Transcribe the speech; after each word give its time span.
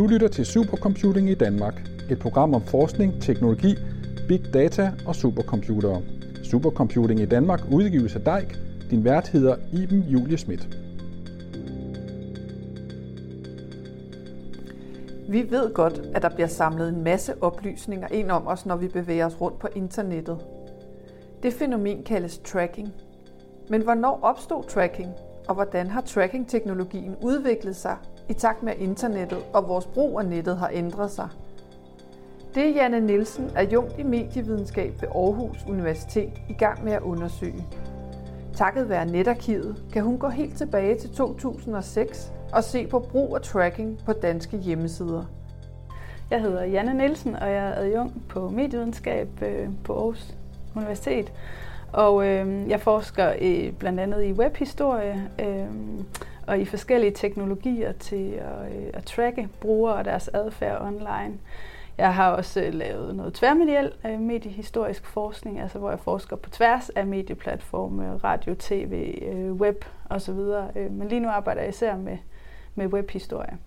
Du 0.00 0.06
lytter 0.06 0.28
til 0.28 0.46
Supercomputing 0.46 1.30
i 1.30 1.34
Danmark, 1.34 1.82
et 2.10 2.18
program 2.18 2.54
om 2.54 2.62
forskning, 2.62 3.22
teknologi, 3.22 3.76
big 4.28 4.54
data 4.54 4.92
og 5.06 5.16
supercomputere. 5.16 6.02
Supercomputing 6.44 7.20
i 7.20 7.26
Danmark 7.26 7.60
udgives 7.72 8.16
af 8.16 8.20
DEIK. 8.20 8.58
Din 8.90 9.04
vært 9.04 9.28
hedder 9.28 9.56
Iben 9.72 10.02
Julie 10.02 10.36
Schmidt. 10.36 10.68
Vi 15.28 15.50
ved 15.50 15.74
godt, 15.74 16.02
at 16.14 16.22
der 16.22 16.28
bliver 16.34 16.48
samlet 16.48 16.88
en 16.88 17.04
masse 17.04 17.42
oplysninger 17.42 18.08
ind 18.08 18.30
om 18.30 18.46
os, 18.46 18.66
når 18.66 18.76
vi 18.76 18.88
bevæger 18.88 19.26
os 19.26 19.40
rundt 19.40 19.58
på 19.58 19.68
internettet. 19.74 20.38
Det 21.42 21.52
fænomen 21.52 22.02
kaldes 22.02 22.38
tracking. 22.38 22.88
Men 23.68 23.82
hvornår 23.82 24.18
opstod 24.22 24.64
tracking, 24.64 25.10
og 25.48 25.54
hvordan 25.54 25.86
har 25.86 26.00
tracking-teknologien 26.00 27.16
udviklet 27.22 27.76
sig 27.76 27.96
i 28.30 28.32
takt 28.32 28.62
med, 28.62 28.72
internettet 28.78 29.38
og 29.52 29.68
vores 29.68 29.86
brug 29.86 30.20
af 30.20 30.26
nettet 30.26 30.56
har 30.56 30.70
ændret 30.72 31.10
sig? 31.10 31.28
Det 32.54 32.68
er 32.68 32.74
Janne 32.74 33.00
Nielsen, 33.00 33.50
adjunkt 33.56 33.98
i 33.98 34.02
medievidenskab 34.02 35.02
ved 35.02 35.08
Aarhus 35.08 35.58
Universitet, 35.68 36.32
i 36.48 36.52
gang 36.52 36.84
med 36.84 36.92
at 36.92 37.02
undersøge. 37.02 37.66
Takket 38.54 38.88
være 38.88 39.06
netarkivet 39.06 39.84
kan 39.92 40.02
hun 40.02 40.18
gå 40.18 40.28
helt 40.28 40.56
tilbage 40.56 40.98
til 40.98 41.10
2006 41.10 42.32
og 42.52 42.64
se 42.64 42.86
på 42.86 42.98
brug 42.98 43.36
af 43.36 43.42
tracking 43.42 43.98
på 44.06 44.12
danske 44.12 44.56
hjemmesider. 44.56 45.24
Jeg 46.30 46.40
hedder 46.40 46.64
Janne 46.64 46.94
Nielsen, 46.94 47.36
og 47.36 47.50
jeg 47.50 47.68
er 47.68 47.74
adjunkt 47.74 48.28
på 48.28 48.48
medievidenskab 48.48 49.28
øh, 49.42 49.68
på 49.84 49.94
Aarhus 49.94 50.34
Universitet. 50.76 51.32
Og 51.92 52.26
øh, 52.26 52.68
jeg 52.68 52.80
forsker 52.80 53.32
i, 53.32 53.70
blandt 53.78 54.00
andet 54.00 54.24
i 54.24 54.32
webhistorie 54.32 55.30
øh, 55.38 55.66
og 56.50 56.58
i 56.58 56.64
forskellige 56.64 57.10
teknologier 57.10 57.92
til 57.92 58.32
at, 58.32 58.76
øh, 58.76 58.86
at 58.94 59.04
tracke 59.04 59.48
brugere 59.60 59.94
og 59.94 60.04
deres 60.04 60.28
adfærd 60.28 60.82
online. 60.82 61.38
Jeg 61.98 62.14
har 62.14 62.30
også 62.30 62.62
øh, 62.62 62.74
lavet 62.74 63.16
noget 63.16 63.34
tværmediel 63.34 63.92
øh, 64.06 64.20
mediehistorisk 64.20 65.06
forskning, 65.06 65.60
altså 65.60 65.78
hvor 65.78 65.90
jeg 65.90 66.00
forsker 66.00 66.36
på 66.36 66.50
tværs 66.50 66.88
af 66.88 67.06
medieplatforme, 67.06 68.16
radio, 68.16 68.54
tv, 68.58 69.18
øh, 69.32 69.52
web 69.52 69.84
osv. 70.10 70.38
Øh, 70.76 70.92
men 70.92 71.08
lige 71.08 71.20
nu 71.20 71.28
arbejder 71.28 71.60
jeg 71.60 71.70
især 71.70 71.96
med, 71.96 72.18
med 72.74 72.86
webhistorie. 72.86 73.58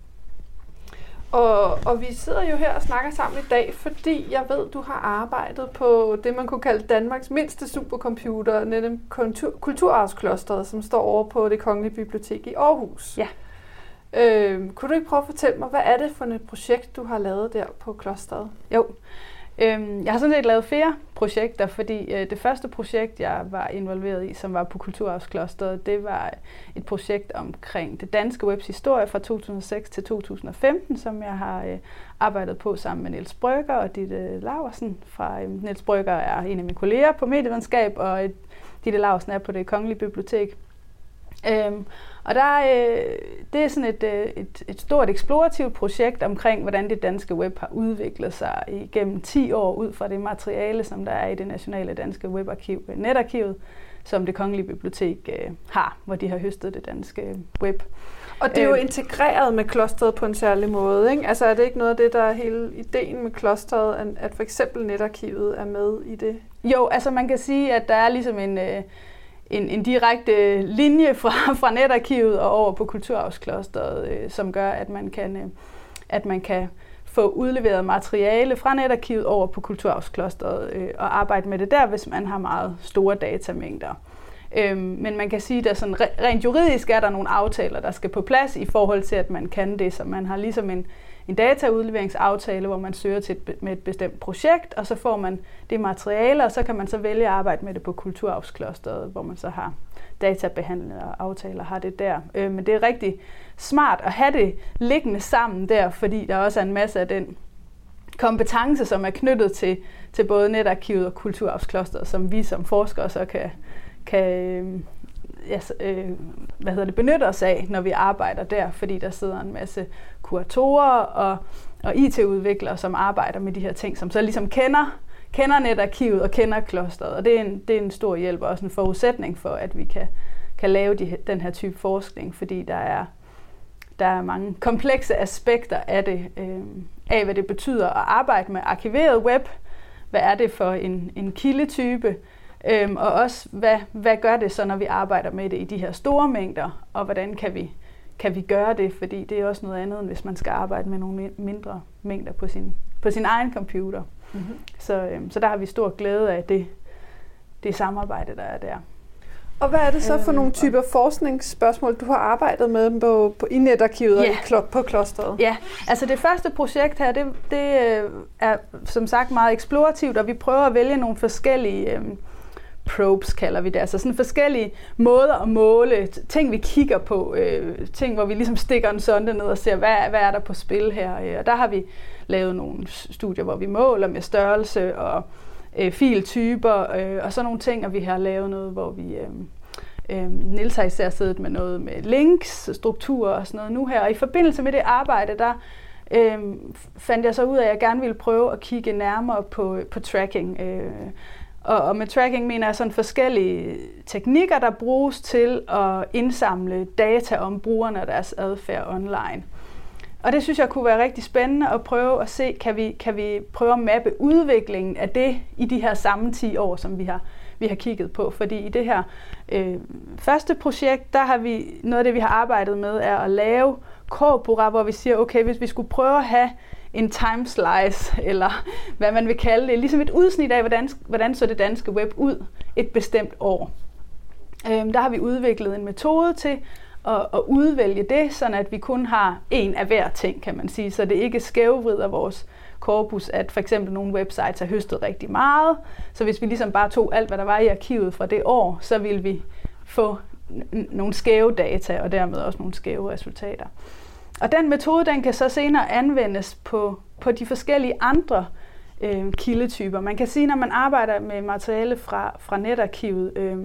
Og, 1.34 1.78
og 1.86 2.00
vi 2.00 2.14
sidder 2.14 2.42
jo 2.50 2.56
her 2.56 2.74
og 2.74 2.82
snakker 2.82 3.10
sammen 3.10 3.38
i 3.38 3.48
dag, 3.50 3.74
fordi 3.74 4.26
jeg 4.30 4.44
ved, 4.48 4.68
du 4.68 4.80
har 4.80 4.94
arbejdet 4.94 5.70
på 5.70 6.16
det, 6.24 6.36
man 6.36 6.46
kunne 6.46 6.60
kalde 6.60 6.86
Danmarks 6.86 7.30
mindste 7.30 7.68
supercomputer, 7.68 8.64
nemlig 8.64 9.00
Kulturarvsklosteret, 9.60 10.66
som 10.66 10.82
står 10.82 11.02
over 11.02 11.28
på 11.28 11.48
det 11.48 11.58
Kongelige 11.58 11.94
Bibliotek 11.94 12.46
i 12.46 12.54
Aarhus. 12.54 13.18
Ja. 13.18 13.28
Øh, 14.12 14.70
kunne 14.70 14.88
du 14.88 14.94
ikke 14.94 15.06
prøve 15.06 15.20
at 15.20 15.26
fortælle 15.26 15.58
mig, 15.58 15.68
hvad 15.68 15.82
er 15.84 15.96
det 15.96 16.10
for 16.16 16.24
et 16.24 16.46
projekt, 16.48 16.96
du 16.96 17.04
har 17.04 17.18
lavet 17.18 17.52
der 17.52 17.66
på 17.78 17.92
klosteret? 17.92 18.50
Jo, 18.70 18.86
Øhm, 19.58 20.04
jeg 20.04 20.12
har 20.12 20.18
sådan 20.18 20.34
set 20.34 20.46
lavet 20.46 20.64
flere 20.64 20.94
projekter, 21.14 21.66
fordi 21.66 22.14
øh, 22.14 22.30
det 22.30 22.38
første 22.38 22.68
projekt, 22.68 23.20
jeg 23.20 23.46
var 23.50 23.68
involveret 23.68 24.30
i, 24.30 24.34
som 24.34 24.54
var 24.54 24.64
på 24.64 24.78
Kulturarvsklosteret, 24.78 25.86
det 25.86 26.04
var 26.04 26.34
et 26.76 26.84
projekt 26.84 27.32
omkring 27.32 28.00
det 28.00 28.12
danske 28.12 28.46
webs 28.46 28.66
historie 28.66 29.06
fra 29.06 29.18
2006 29.18 29.90
til 29.90 30.04
2015, 30.04 30.96
som 30.96 31.22
jeg 31.22 31.38
har 31.38 31.64
øh, 31.64 31.78
arbejdet 32.20 32.58
på 32.58 32.76
sammen 32.76 33.02
med 33.02 33.10
Niels 33.10 33.34
Brygger 33.34 33.74
og 33.74 33.96
Ditte 33.96 34.40
Laversen. 34.40 34.98
Fra, 35.06 35.42
øh, 35.42 35.62
Niels 35.62 35.82
Brygger 35.82 36.12
er 36.12 36.40
en 36.40 36.58
af 36.58 36.64
mine 36.64 36.74
kolleger 36.74 37.12
på 37.12 37.26
medievidenskab, 37.26 37.92
og 37.96 38.24
øh, 38.24 38.30
Ditte 38.84 38.98
Laversen 38.98 39.32
er 39.32 39.38
på 39.38 39.52
det 39.52 39.66
Kongelige 39.66 39.98
Bibliotek. 39.98 40.56
Øhm, 41.50 41.86
og 42.24 42.34
der, 42.34 42.58
øh, 42.58 43.18
det 43.52 43.60
er 43.60 43.68
sådan 43.68 43.88
et, 43.88 44.02
øh, 44.02 44.26
et, 44.36 44.62
et 44.68 44.80
stort 44.80 45.10
eksplorativt 45.10 45.74
projekt 45.74 46.22
omkring, 46.22 46.62
hvordan 46.62 46.90
det 46.90 47.02
danske 47.02 47.34
web 47.34 47.58
har 47.58 47.68
udviklet 47.72 48.32
sig 48.32 48.62
igennem 48.68 49.20
10 49.20 49.52
år 49.52 49.74
ud 49.74 49.92
fra 49.92 50.08
det 50.08 50.20
materiale, 50.20 50.84
som 50.84 51.04
der 51.04 51.12
er 51.12 51.28
i 51.28 51.34
det 51.34 51.46
nationale 51.46 51.94
danske 51.94 52.28
webarkiv, 52.28 52.84
øh, 52.88 52.98
netarkivet, 52.98 53.56
som 54.04 54.26
det 54.26 54.34
kongelige 54.34 54.66
bibliotek 54.66 55.28
øh, 55.28 55.50
har, 55.70 55.96
hvor 56.04 56.16
de 56.16 56.28
har 56.28 56.38
høstet 56.38 56.74
det 56.74 56.86
danske 56.86 57.36
web. 57.62 57.82
Og 58.40 58.50
det 58.50 58.58
er 58.58 58.68
jo 58.68 58.74
øh, 58.74 58.80
integreret 58.80 59.54
med 59.54 59.64
klosteret 59.64 60.14
på 60.14 60.26
en 60.26 60.34
særlig 60.34 60.68
måde, 60.68 61.10
ikke? 61.10 61.26
Altså 61.26 61.46
er 61.46 61.54
det 61.54 61.64
ikke 61.64 61.78
noget 61.78 61.90
af 61.90 61.96
det, 61.96 62.12
der 62.12 62.22
er 62.22 62.32
hele 62.32 62.70
ideen 62.76 63.22
med 63.22 63.30
klosteret, 63.30 64.16
at 64.20 64.34
for 64.34 64.42
eksempel 64.42 64.86
netarkivet 64.86 65.60
er 65.60 65.64
med 65.64 66.00
i 66.06 66.16
det? 66.16 66.36
Jo, 66.64 66.86
altså 66.86 67.10
man 67.10 67.28
kan 67.28 67.38
sige, 67.38 67.74
at 67.74 67.88
der 67.88 67.94
er 67.94 68.08
ligesom 68.08 68.38
en... 68.38 68.58
Øh, 68.58 68.82
en, 69.56 69.68
en 69.68 69.82
direkte 69.82 70.62
linje 70.62 71.14
fra, 71.14 71.30
fra 71.60 71.70
netarkivet 71.70 72.40
og 72.40 72.50
over 72.50 72.72
på 72.72 72.84
Kulturarvsklosteret, 72.84 74.08
øh, 74.08 74.30
som 74.30 74.52
gør, 74.52 74.70
at 74.70 74.88
man 74.88 75.10
kan, 75.10 75.36
øh, 75.36 75.44
at 76.08 76.26
man 76.26 76.40
kan 76.40 76.68
få 77.04 77.28
udleveret 77.28 77.84
materiale 77.84 78.56
fra 78.56 78.74
netarkivet 78.74 79.26
over 79.26 79.46
på 79.46 79.60
Kulturarvsklosteret 79.60 80.72
øh, 80.72 80.88
og 80.98 81.18
arbejde 81.18 81.48
med 81.48 81.58
det 81.58 81.70
der, 81.70 81.86
hvis 81.86 82.06
man 82.06 82.26
har 82.26 82.38
meget 82.38 82.76
store 82.80 83.14
datamængder. 83.14 83.94
Øhm, 84.56 84.78
men 84.78 85.16
man 85.16 85.30
kan 85.30 85.40
sige, 85.40 85.70
at 85.70 85.76
sådan 85.76 85.96
rent 86.00 86.44
juridisk 86.44 86.90
er 86.90 87.00
der 87.00 87.10
nogle 87.10 87.28
aftaler, 87.28 87.80
der 87.80 87.90
skal 87.90 88.10
på 88.10 88.20
plads 88.20 88.56
i 88.56 88.64
forhold 88.64 89.02
til, 89.02 89.16
at 89.16 89.30
man 89.30 89.46
kan 89.46 89.78
det, 89.78 89.92
så 89.92 90.04
man 90.04 90.26
har 90.26 90.36
ligesom 90.36 90.70
en, 90.70 90.86
en 91.28 91.34
dataudleveringsaftale, 91.34 92.66
hvor 92.66 92.78
man 92.78 92.92
søger 92.92 93.20
til 93.20 93.36
et, 93.36 93.62
med 93.62 93.72
et 93.72 93.84
bestemt 93.84 94.20
projekt, 94.20 94.74
og 94.74 94.86
så 94.86 94.94
får 94.94 95.16
man 95.16 95.40
det 95.70 95.80
materiale, 95.80 96.44
og 96.44 96.52
så 96.52 96.62
kan 96.62 96.74
man 96.74 96.86
så 96.86 96.98
vælge 96.98 97.26
at 97.26 97.32
arbejde 97.32 97.64
med 97.64 97.74
det 97.74 97.82
på 97.82 97.92
Kulturarvsklosteret, 97.92 99.10
hvor 99.12 99.22
man 99.22 99.36
så 99.36 99.48
har 99.48 99.72
databehandling 100.20 100.94
og 101.02 101.14
aftaler, 101.18 101.64
har 101.64 101.78
det 101.78 101.98
der. 101.98 102.20
Øh, 102.34 102.50
men 102.50 102.66
det 102.66 102.74
er 102.74 102.82
rigtig 102.82 103.20
smart 103.56 104.00
at 104.04 104.12
have 104.12 104.32
det 104.32 104.54
liggende 104.78 105.20
sammen 105.20 105.68
der, 105.68 105.90
fordi 105.90 106.26
der 106.26 106.36
også 106.36 106.60
er 106.60 106.64
en 106.64 106.72
masse 106.72 107.00
af 107.00 107.08
den 107.08 107.36
kompetence, 108.18 108.84
som 108.84 109.04
er 109.04 109.10
knyttet 109.10 109.52
til, 109.52 109.78
til 110.12 110.24
både 110.24 110.48
netarkivet 110.48 111.06
og 111.06 111.14
Kulturarvsklosteret, 111.14 112.08
som 112.08 112.32
vi 112.32 112.42
som 112.42 112.64
forskere 112.64 113.08
så 113.08 113.24
kan, 113.24 113.50
kan 114.06 114.32
øhm, 114.32 114.84
altså, 115.50 115.74
ja, 115.80 115.92
øh, 115.92 116.10
hvad 116.58 116.72
hedder 116.72 116.84
det, 116.84 116.94
benytter 116.94 117.28
os 117.28 117.42
af, 117.42 117.66
når 117.68 117.80
vi 117.80 117.90
arbejder 117.90 118.44
der, 118.44 118.70
fordi 118.70 118.98
der 118.98 119.10
sidder 119.10 119.40
en 119.40 119.52
masse 119.52 119.86
kuratorer 120.22 120.98
og, 120.98 121.36
og 121.84 121.96
IT-udviklere, 121.96 122.76
som 122.76 122.94
arbejder 122.94 123.40
med 123.40 123.52
de 123.52 123.60
her 123.60 123.72
ting, 123.72 123.98
som 123.98 124.10
så 124.10 124.22
ligesom 124.22 124.48
kender, 124.48 124.98
kender 125.32 125.58
netarkivet 125.58 126.22
og 126.22 126.30
kender 126.30 126.60
klosteret. 126.60 127.12
Og 127.12 127.24
det 127.24 127.38
er 127.38 127.44
en, 127.44 127.58
det 127.68 127.76
er 127.76 127.80
en 127.80 127.90
stor 127.90 128.16
hjælp 128.16 128.42
og 128.42 128.48
også 128.48 128.64
en 128.64 128.70
forudsætning 128.70 129.38
for, 129.38 129.50
at 129.50 129.78
vi 129.78 129.84
kan, 129.84 130.06
kan 130.58 130.70
lave 130.70 130.94
de, 130.94 131.16
den 131.26 131.40
her 131.40 131.50
type 131.50 131.78
forskning, 131.78 132.34
fordi 132.34 132.62
der 132.62 132.74
er, 132.74 133.04
der 133.98 134.06
er 134.06 134.22
mange 134.22 134.54
komplekse 134.60 135.16
aspekter 135.16 135.80
af 135.88 136.04
det, 136.04 136.26
øh, 136.36 136.60
af 137.10 137.24
hvad 137.24 137.34
det 137.34 137.46
betyder 137.46 137.86
at 137.86 138.04
arbejde 138.06 138.52
med 138.52 138.60
arkiveret 138.64 139.24
web, 139.24 139.48
hvad 140.10 140.20
er 140.20 140.34
det 140.34 140.50
for 140.50 140.72
en, 140.72 141.10
en 141.16 141.32
kildetype, 141.32 142.16
Øhm, 142.70 142.96
og 142.96 143.12
også, 143.12 143.48
hvad, 143.52 143.78
hvad 143.92 144.16
gør 144.16 144.36
det 144.36 144.52
så, 144.52 144.64
når 144.64 144.76
vi 144.76 144.84
arbejder 144.84 145.30
med 145.30 145.50
det 145.50 145.56
i 145.56 145.64
de 145.64 145.76
her 145.76 145.92
store 145.92 146.28
mængder, 146.28 146.84
og 146.92 147.04
hvordan 147.04 147.34
kan 147.34 147.54
vi, 147.54 147.70
kan 148.18 148.34
vi 148.34 148.40
gøre 148.40 148.74
det, 148.74 148.92
fordi 148.98 149.24
det 149.24 149.40
er 149.40 149.46
også 149.46 149.66
noget 149.66 149.82
andet, 149.82 149.98
end 150.00 150.06
hvis 150.06 150.24
man 150.24 150.36
skal 150.36 150.50
arbejde 150.50 150.88
med 150.88 150.98
nogle 150.98 151.30
mindre 151.36 151.80
mængder 152.02 152.32
på 152.32 152.48
sin, 152.48 152.74
på 153.02 153.10
sin 153.10 153.24
egen 153.24 153.52
computer. 153.54 154.02
Mm-hmm. 154.32 154.58
Så, 154.78 154.94
øhm, 154.94 155.30
så 155.30 155.40
der 155.40 155.48
har 155.48 155.56
vi 155.56 155.66
stor 155.66 155.88
glæde 155.88 156.32
af 156.32 156.44
det, 156.44 156.66
det 157.62 157.74
samarbejde, 157.74 158.36
der 158.36 158.42
er 158.42 158.58
der. 158.58 158.76
Og 159.60 159.68
hvad 159.68 159.80
er 159.80 159.90
det 159.90 160.02
så 160.02 160.18
for 160.18 160.32
nogle 160.32 160.46
øhm, 160.46 160.52
typer 160.52 160.82
forskningsspørgsmål, 160.92 161.94
du 161.94 162.06
har 162.06 162.16
arbejdet 162.16 162.70
med 162.70 163.00
på, 163.00 163.34
på 163.38 163.46
i 163.50 163.58
netarkivet 163.58 164.24
ja. 164.24 164.56
og 164.56 164.64
på 164.64 164.82
klosteret? 164.82 165.36
Ja, 165.40 165.56
altså 165.88 166.06
det 166.06 166.18
første 166.18 166.50
projekt 166.50 166.98
her, 166.98 167.12
det, 167.12 167.26
det 167.50 167.80
øh, 167.80 168.10
er 168.40 168.56
som 168.84 169.06
sagt 169.06 169.30
meget 169.30 169.52
eksplorativt, 169.52 170.16
og 170.16 170.26
vi 170.26 170.34
prøver 170.34 170.60
at 170.60 170.74
vælge 170.74 170.96
nogle 170.96 171.16
forskellige... 171.16 171.96
Øh, 171.96 172.02
probes 172.86 173.32
kalder 173.32 173.60
vi 173.60 173.68
det, 173.68 173.80
altså 173.80 173.98
sådan 173.98 174.14
forskellige 174.14 174.72
måder 174.96 175.42
at 175.42 175.48
måle, 175.48 176.06
ting 176.06 176.52
vi 176.52 176.56
kigger 176.56 176.98
på, 176.98 177.34
øh, 177.34 177.88
ting 177.92 178.14
hvor 178.14 178.24
vi 178.24 178.34
ligesom 178.34 178.56
stikker 178.56 178.90
en 178.90 179.00
sonde 179.00 179.34
ned 179.34 179.44
og 179.44 179.58
ser, 179.58 179.76
hvad, 179.76 179.96
hvad 180.10 180.20
er 180.20 180.30
der 180.30 180.38
på 180.38 180.54
spil 180.54 180.92
her, 180.92 181.20
øh, 181.22 181.38
og 181.38 181.46
der 181.46 181.54
har 181.54 181.66
vi 181.66 181.84
lavet 182.26 182.56
nogle 182.56 182.86
studier, 182.88 183.44
hvor 183.44 183.56
vi 183.56 183.66
måler 183.66 184.06
med 184.06 184.20
størrelse 184.20 184.98
og 184.98 185.22
øh, 185.78 185.92
filtyper 185.92 186.96
øh, 186.96 187.24
og 187.24 187.32
sådan 187.32 187.44
nogle 187.44 187.58
ting, 187.58 187.86
og 187.86 187.92
vi 187.92 188.00
har 188.00 188.18
lavet 188.18 188.50
noget, 188.50 188.72
hvor 188.72 188.90
vi... 188.90 189.14
Øh, 189.14 189.28
Øh, 190.08 190.30
Niels 190.30 190.76
har 190.76 190.82
især 190.82 191.10
siddet 191.10 191.38
med 191.38 191.50
noget 191.50 191.80
med 191.80 192.02
links, 192.02 192.70
strukturer 192.72 193.32
og 193.32 193.46
sådan 193.46 193.58
noget 193.58 193.72
nu 193.72 193.86
her. 193.86 194.00
Og 194.00 194.10
i 194.10 194.14
forbindelse 194.14 194.62
med 194.62 194.72
det 194.72 194.82
arbejde, 194.84 195.38
der 195.38 195.52
øh, 196.10 196.38
fandt 196.96 197.26
jeg 197.26 197.34
så 197.34 197.44
ud 197.44 197.56
af, 197.56 197.64
at 197.64 197.68
jeg 197.68 197.80
gerne 197.80 198.00
ville 198.00 198.14
prøve 198.14 198.52
at 198.52 198.60
kigge 198.60 198.92
nærmere 198.92 199.42
på, 199.42 199.78
på 199.90 200.00
tracking. 200.00 200.60
Øh, 200.60 200.92
og, 201.64 201.78
og 201.78 201.96
med 201.96 202.06
tracking 202.06 202.46
mener 202.46 202.66
jeg 202.66 202.76
sådan 202.76 202.92
forskellige 202.92 203.76
teknikker, 204.06 204.58
der 204.58 204.70
bruges 204.70 205.20
til 205.20 205.62
at 205.68 206.04
indsamle 206.12 206.84
data 206.84 207.36
om 207.36 207.60
brugerne 207.60 208.00
og 208.00 208.06
deres 208.06 208.32
adfærd 208.38 208.86
online. 208.88 209.44
Og 210.22 210.32
det 210.32 210.42
synes 210.42 210.58
jeg 210.58 210.68
kunne 210.68 210.84
være 210.84 211.02
rigtig 211.02 211.24
spændende 211.24 211.68
at 211.68 211.84
prøve 211.84 212.22
at 212.22 212.30
se, 212.30 212.52
kan 212.60 212.76
vi, 212.76 212.92
kan 212.92 213.16
vi 213.16 213.40
prøve 213.52 213.72
at 213.72 213.78
mappe 213.78 214.20
udviklingen 214.20 214.96
af 214.96 215.08
det 215.08 215.36
i 215.56 215.64
de 215.64 215.80
her 215.80 215.94
samme 215.94 216.32
10 216.32 216.56
år, 216.56 216.76
som 216.76 216.98
vi 216.98 217.04
har, 217.04 217.20
vi 217.58 217.66
har 217.66 217.74
kigget 217.74 218.12
på. 218.12 218.30
Fordi 218.30 218.58
i 218.58 218.68
det 218.68 218.84
her 218.84 219.02
øh, 219.52 219.76
første 220.18 220.54
projekt, 220.54 221.12
der 221.12 221.24
har 221.24 221.38
vi, 221.38 221.80
noget 221.82 221.98
af 221.98 222.04
det, 222.04 222.14
vi 222.14 222.20
har 222.20 222.28
arbejdet 222.28 222.78
med, 222.78 223.00
er 223.02 223.16
at 223.16 223.30
lave 223.30 223.76
corpora, 224.08 224.70
hvor 224.70 224.82
vi 224.82 224.92
siger, 224.92 225.16
okay, 225.16 225.44
hvis 225.44 225.60
vi 225.60 225.66
skulle 225.66 225.88
prøve 225.88 226.16
at 226.16 226.24
have 226.24 226.50
en 226.94 227.10
time 227.10 227.46
slice, 227.46 228.22
eller 228.22 228.64
hvad 228.98 229.12
man 229.12 229.28
vil 229.28 229.36
kalde 229.36 229.66
det, 229.66 229.78
ligesom 229.78 230.00
et 230.00 230.10
udsnit 230.10 230.52
af, 230.52 230.62
hvordan, 230.62 230.88
hvordan 231.06 231.34
så 231.34 231.46
det 231.46 231.58
danske 231.58 231.92
web 231.92 232.12
ud 232.16 232.44
et 232.76 232.88
bestemt 232.88 233.34
år. 233.40 233.70
Øhm, 234.70 234.92
der 234.92 235.00
har 235.00 235.08
vi 235.08 235.20
udviklet 235.20 235.74
en 235.74 235.84
metode 235.84 236.34
til 236.34 236.58
at, 237.06 237.26
at 237.34 237.40
udvælge 237.46 238.02
det, 238.02 238.34
sådan 238.34 238.54
at 238.54 238.72
vi 238.72 238.78
kun 238.78 239.06
har 239.06 239.40
en 239.50 239.74
af 239.74 239.86
hver 239.86 240.08
ting, 240.08 240.42
kan 240.42 240.56
man 240.56 240.68
sige, 240.68 240.90
så 240.90 241.04
det 241.04 241.14
ikke 241.14 241.40
skævvrider 241.40 242.08
vores 242.08 242.46
korpus, 242.80 243.28
at 243.28 243.52
for 243.52 243.60
eksempel 243.60 243.92
nogle 243.92 244.12
websites 244.12 244.58
har 244.58 244.66
høstet 244.66 245.02
rigtig 245.02 245.30
meget. 245.30 245.76
Så 246.12 246.24
hvis 246.24 246.42
vi 246.42 246.46
ligesom 246.46 246.72
bare 246.72 246.90
tog 246.90 247.16
alt, 247.16 247.28
hvad 247.28 247.38
der 247.38 247.44
var 247.44 247.58
i 247.58 247.68
arkivet 247.68 248.14
fra 248.14 248.26
det 248.26 248.42
år, 248.44 248.78
så 248.80 248.98
ville 248.98 249.22
vi 249.22 249.42
få 249.84 250.18
nogle 250.70 251.14
skæve 251.14 251.52
data, 251.52 252.00
og 252.02 252.12
dermed 252.12 252.38
også 252.38 252.58
nogle 252.58 252.74
skæve 252.74 253.10
resultater. 253.10 253.66
Og 254.40 254.52
den 254.52 254.70
metode, 254.70 255.04
den 255.04 255.22
kan 255.22 255.32
så 255.32 255.48
senere 255.48 255.92
anvendes 255.92 256.54
på, 256.54 257.00
på 257.20 257.32
de 257.32 257.46
forskellige 257.46 257.94
andre 258.00 258.46
øh, 259.00 259.32
kildetyper. 259.32 260.00
Man 260.00 260.16
kan 260.16 260.26
sige, 260.26 260.46
når 260.46 260.56
man 260.56 260.70
arbejder 260.72 261.20
med 261.20 261.42
materiale 261.42 261.96
fra, 261.96 262.36
fra 262.38 262.56
netarkivet, 262.56 263.38
øh, 263.38 263.56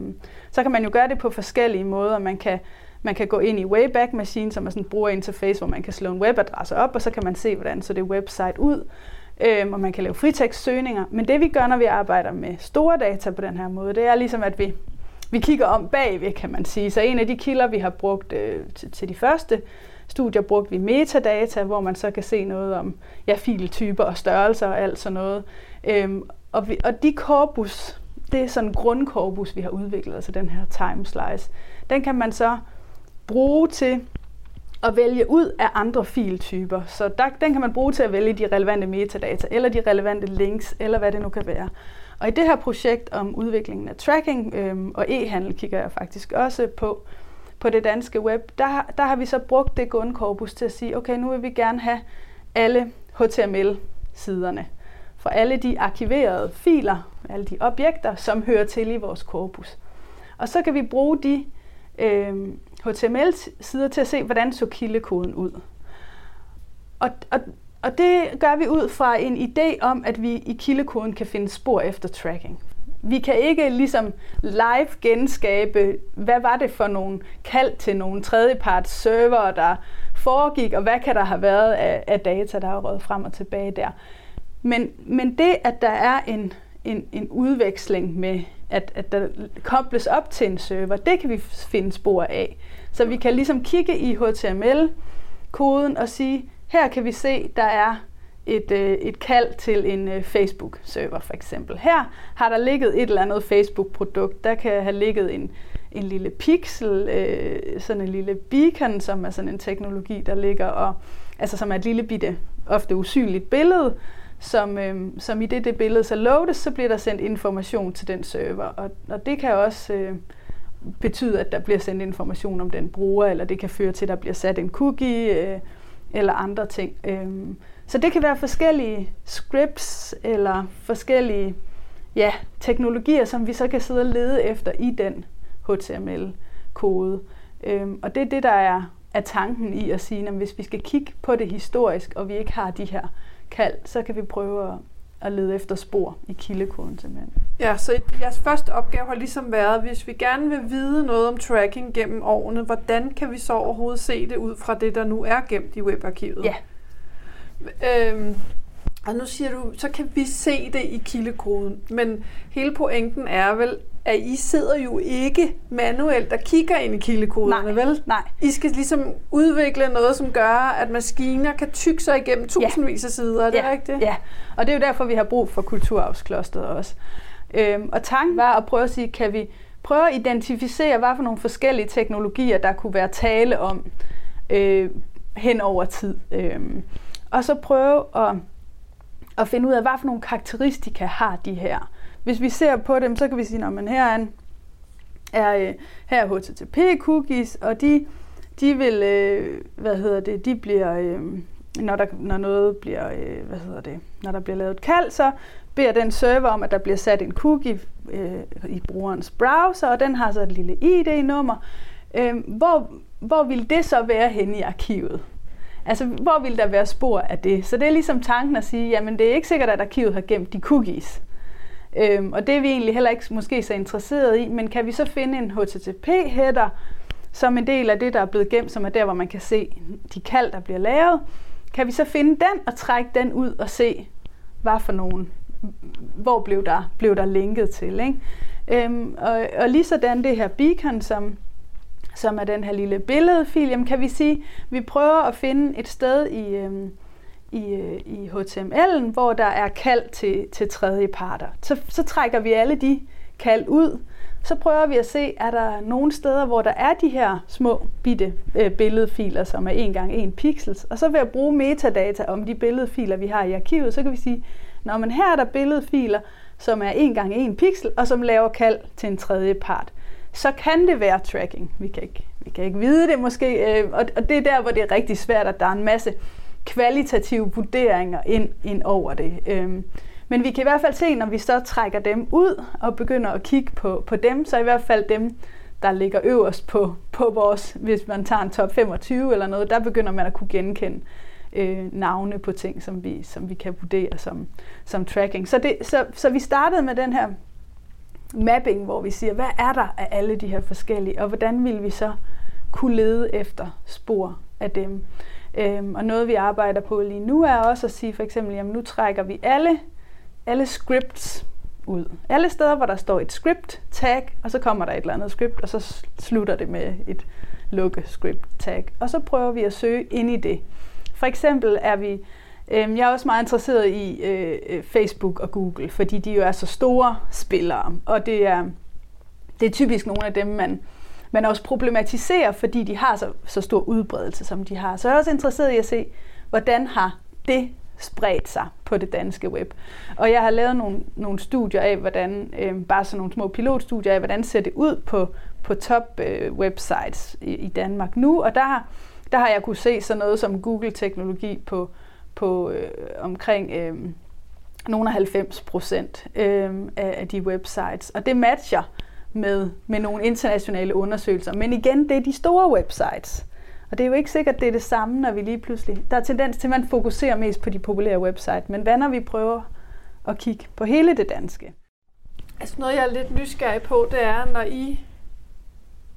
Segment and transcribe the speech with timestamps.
[0.52, 2.20] så kan man jo gøre det på forskellige måder.
[2.20, 2.60] Man kan,
[3.02, 5.94] man kan gå ind i Wayback Machine, som er sådan en brugerinterface, hvor man kan
[5.94, 8.88] slå en webadresse op, og så kan man se, hvordan så det website ud.
[9.42, 11.06] Øh, og man kan lave fritekstsøgninger.
[11.12, 14.08] Men det vi gør, når vi arbejder med store data på den her måde, det
[14.08, 14.74] er ligesom, at vi,
[15.32, 16.92] vi kigger om bagved, kan man sige.
[16.92, 19.62] Så en af de kilder, vi har brugt øh, til, til de første
[20.10, 22.96] studier brugte vi metadata, hvor man så kan se noget om
[23.28, 25.44] ja, filtyper og størrelser og alt sådan noget.
[25.84, 28.02] Øhm, og, vi, og de korpus,
[28.32, 31.52] det er sådan en grundkorpus, vi har udviklet, altså den her time slice,
[31.90, 32.58] den kan man så
[33.28, 34.02] bruge til
[34.84, 36.82] at vælge ud af andre filtyper.
[36.88, 40.28] Så der, den kan man bruge til at vælge de relevante metadata, eller de relevante
[40.28, 41.70] links, eller hvad det nu kan være.
[42.20, 46.32] Og i det her projekt om udviklingen af tracking øhm, og e-handel kigger jeg faktisk
[46.32, 47.02] også på,
[47.60, 50.98] på det danske web, der, der har vi så brugt det grundkorpus til at sige,
[50.98, 52.00] okay, nu vil vi gerne have
[52.56, 54.68] alle HTML-siderne
[55.18, 59.78] for alle de arkiverede filer, alle de objekter, som hører til i vores korpus.
[60.38, 61.46] Og så kan vi bruge de
[62.00, 62.48] øh,
[62.84, 65.52] HTML-sider til at se, hvordan så kildekoden ud.
[67.00, 67.40] Og, og,
[67.82, 71.50] og det gør vi ud fra en idé om, at vi i kildekoden kan finde
[71.50, 72.60] spor efter tracking
[73.02, 74.14] vi kan ikke ligesom
[74.44, 79.76] live genskabe, hvad var det for nogle kald til nogle tredjeparts server, der
[80.16, 83.34] foregik, og hvad kan der have været af, af data, der er røget frem og
[83.34, 83.90] tilbage der.
[84.62, 86.54] Men, men det, at der er en,
[86.84, 89.28] en, en udveksling med, at, at der
[89.64, 92.58] kobles op til en server, det kan vi finde spor af.
[92.92, 97.96] Så vi kan ligesom kigge i HTML-koden og sige, her kan vi se, der er
[98.50, 101.78] et, øh, et kald til en øh, Facebook-server for eksempel.
[101.78, 104.44] Her har der ligget et eller andet Facebook-produkt.
[104.44, 105.52] Der kan have ligget en,
[105.92, 110.68] en lille pixel, øh, sådan en lille beacon, som er sådan en teknologi, der ligger
[110.68, 110.94] og
[111.40, 112.38] altså som er et lille bitte,
[112.68, 113.96] ofte usynligt billede,
[114.40, 118.08] som, øh, som i det, det billede så loades, så bliver der sendt information til
[118.08, 118.64] den server.
[118.64, 120.16] Og, og det kan også øh,
[121.00, 124.10] betyde, at der bliver sendt information om den bruger, eller det kan føre til, at
[124.10, 125.60] der bliver sat en cookie, øh,
[126.14, 126.96] eller andre ting.
[127.04, 127.28] Øh,
[127.90, 131.56] så det kan være forskellige scripts eller forskellige
[132.16, 135.26] ja, teknologier, som vi så kan sidde og lede efter i den
[135.70, 137.22] HTML-kode.
[137.64, 140.64] Øhm, og det er det, der er, er tanken i at sige, at hvis vi
[140.64, 143.08] skal kigge på det historisk, og vi ikke har de her
[143.52, 144.78] kald, så kan vi prøve at,
[145.22, 147.34] at lede efter spor i kildekoden simpelthen.
[147.60, 151.38] Ja, så jeres første opgave har ligesom været, hvis vi gerne vil vide noget om
[151.38, 155.24] tracking gennem årene, hvordan kan vi så overhovedet se det ud fra det, der nu
[155.24, 156.46] er gemt i webarkivet?
[156.46, 156.56] Ja,
[157.62, 158.36] Øhm,
[159.08, 163.54] og nu siger du, så kan vi se det i kildekoden, men hele pointen er
[163.54, 168.02] vel, at I sidder jo ikke manuelt og kigger ind i kildekoderne, nej, vel?
[168.06, 168.22] Nej.
[168.42, 173.12] I skal ligesom udvikle noget, som gør, at maskiner kan tykke sig igennem tusindvis af
[173.12, 173.70] sider, er det ja.
[173.72, 174.02] rigtigt?
[174.02, 174.16] Ja,
[174.58, 176.94] og det er jo derfor, vi har brug for Kulturarvsklosteret også.
[177.54, 179.50] Øhm, og tanken var at prøve at sige, kan vi
[179.84, 183.86] prøve at identificere, hvad for nogle forskellige teknologier, der kunne være tale om
[184.50, 184.90] øh,
[185.38, 186.18] hen over tid.
[186.32, 186.84] Øhm,
[187.32, 188.36] og så prøve at,
[189.38, 191.92] at finde ud af, hvad for nogle karakteristika har de her.
[192.24, 194.30] Hvis vi ser på dem, så kan vi sige, at her er, en,
[195.34, 195.74] er øh,
[196.06, 198.06] her er HTTP-cookies, og de,
[198.60, 201.22] de vil, øh, hvad hedder det, de bliver, øh,
[201.80, 205.12] når, der, når noget bliver, øh, hvad hedder det, når der bliver lavet et kald,
[205.12, 205.32] så
[205.76, 210.00] beder den server om, at der bliver sat en cookie øh, i brugerens browser, og
[210.00, 211.66] den har så et lille ID-nummer.
[212.14, 215.22] Øh, hvor, hvor vil det så være henne i arkivet?
[215.86, 217.66] Altså, hvor vil der være spor af det?
[217.66, 220.22] Så det er ligesom tanken at sige, jamen det er ikke sikkert, at arkivet har
[220.22, 221.22] gemt de cookies.
[221.98, 224.92] Øhm, og det er vi egentlig heller ikke måske så interesseret i, men kan vi
[224.92, 226.70] så finde en HTTP-header,
[227.32, 229.42] som en del af det, der er blevet gemt, som er der, hvor man kan
[229.42, 229.82] se
[230.14, 231.22] de kald, der bliver lavet,
[231.74, 234.08] kan vi så finde den og trække den ud og se,
[234.62, 235.32] hvad for nogen,
[236.16, 238.00] hvor blev der, blev der linket til.
[238.00, 238.86] Ikke?
[238.86, 241.38] Øhm, og, og lige sådan det her beacon, som
[242.16, 245.88] som er den her lille billedfil, jamen kan vi sige, vi prøver at finde et
[245.88, 246.72] sted i, øh,
[247.52, 251.48] i, øh, i HTML'en, hvor der er kald til, til tredje parter.
[251.62, 253.00] Så, så trækker vi alle de
[253.40, 254.00] kald ud,
[254.44, 257.88] så prøver vi at se, er der nogle steder, hvor der er de her små
[258.04, 260.84] bitte øh, billedfiler, som er 1 gange 1 pixels.
[260.84, 264.12] Og så ved at bruge metadata om de billedfiler, vi har i arkivet, så kan
[264.12, 264.46] vi sige,
[264.84, 266.20] når man her er der billedfiler,
[266.58, 269.94] som er 1 gange 1 pixel, og som laver kald til en tredje part.
[270.34, 271.76] Så kan det være tracking.
[271.80, 274.62] Vi kan ikke, vi kan ikke vide det måske, øh, og, og det er der,
[274.62, 276.14] hvor det er rigtig svært, at der er en masse
[276.66, 279.40] kvalitative vurderinger ind, ind over det.
[279.48, 279.84] Øh,
[280.28, 283.30] men vi kan i hvert fald se, når vi så trækker dem ud og begynder
[283.32, 285.36] at kigge på, på dem, så i hvert fald dem,
[285.82, 289.80] der ligger øverst på, på vores, hvis man tager en top 25 eller noget, der
[289.80, 291.00] begynder man at kunne genkende
[291.54, 294.48] øh, navne på ting, som vi, som vi kan vurdere som,
[294.86, 295.48] som tracking.
[295.48, 297.28] Så, det, så, så vi startede med den her
[298.34, 301.84] mapping, hvor vi siger, hvad er der af alle de her forskellige, og hvordan vil
[301.84, 302.14] vi så
[302.72, 305.04] kunne lede efter spor af dem.
[305.58, 308.74] Øhm, og noget vi arbejder på lige nu er også at sige for eksempel, jamen
[308.74, 309.80] nu trækker vi alle
[310.50, 311.46] alle scripts
[311.86, 312.06] ud.
[312.30, 315.32] Alle steder, hvor der står et script tag, og så kommer der et eller andet
[315.32, 317.26] script, og så slutter det med et
[317.72, 318.86] lukke script tag.
[319.00, 320.62] Og så prøver vi at søge ind i det.
[321.16, 322.20] For eksempel er vi,
[322.72, 326.42] Øhm, jeg er også meget interesseret i øh, øh, Facebook og Google, fordi de jo
[326.42, 328.66] er så store spillere, og det er,
[329.60, 330.82] det er typisk nogle af dem, man,
[331.32, 334.98] man også problematiserer, fordi de har så, så stor udbredelse, som de har.
[334.98, 336.06] Så jeg er også interesseret i at se,
[336.50, 339.74] hvordan har det spredt sig på det danske web.
[340.18, 344.14] Og jeg har lavet nogle, nogle studier af, hvordan, øh, bare sådan nogle små pilotstudier
[344.14, 345.28] af, hvordan ser det ud på,
[345.64, 348.88] på top øh, websites i, i Danmark nu, og der,
[349.32, 351.90] der har jeg kunne se sådan noget som Google-teknologi på,
[352.40, 353.96] på øh, omkring øh,
[354.88, 358.92] nogle af 90 procent øh, af, de websites, og det matcher
[359.34, 361.54] med, med nogle internationale undersøgelser.
[361.54, 363.46] Men igen, det er de store websites.
[363.92, 366.04] Og det er jo ikke sikkert, det er det samme, når vi lige pludselig...
[366.12, 369.10] Der er tendens til, at man fokuserer mest på de populære website, men hvad når
[369.10, 369.62] vi prøver
[370.28, 371.74] at kigge på hele det danske?
[372.60, 375.00] Altså noget, jeg er lidt nysgerrig på, det er, når I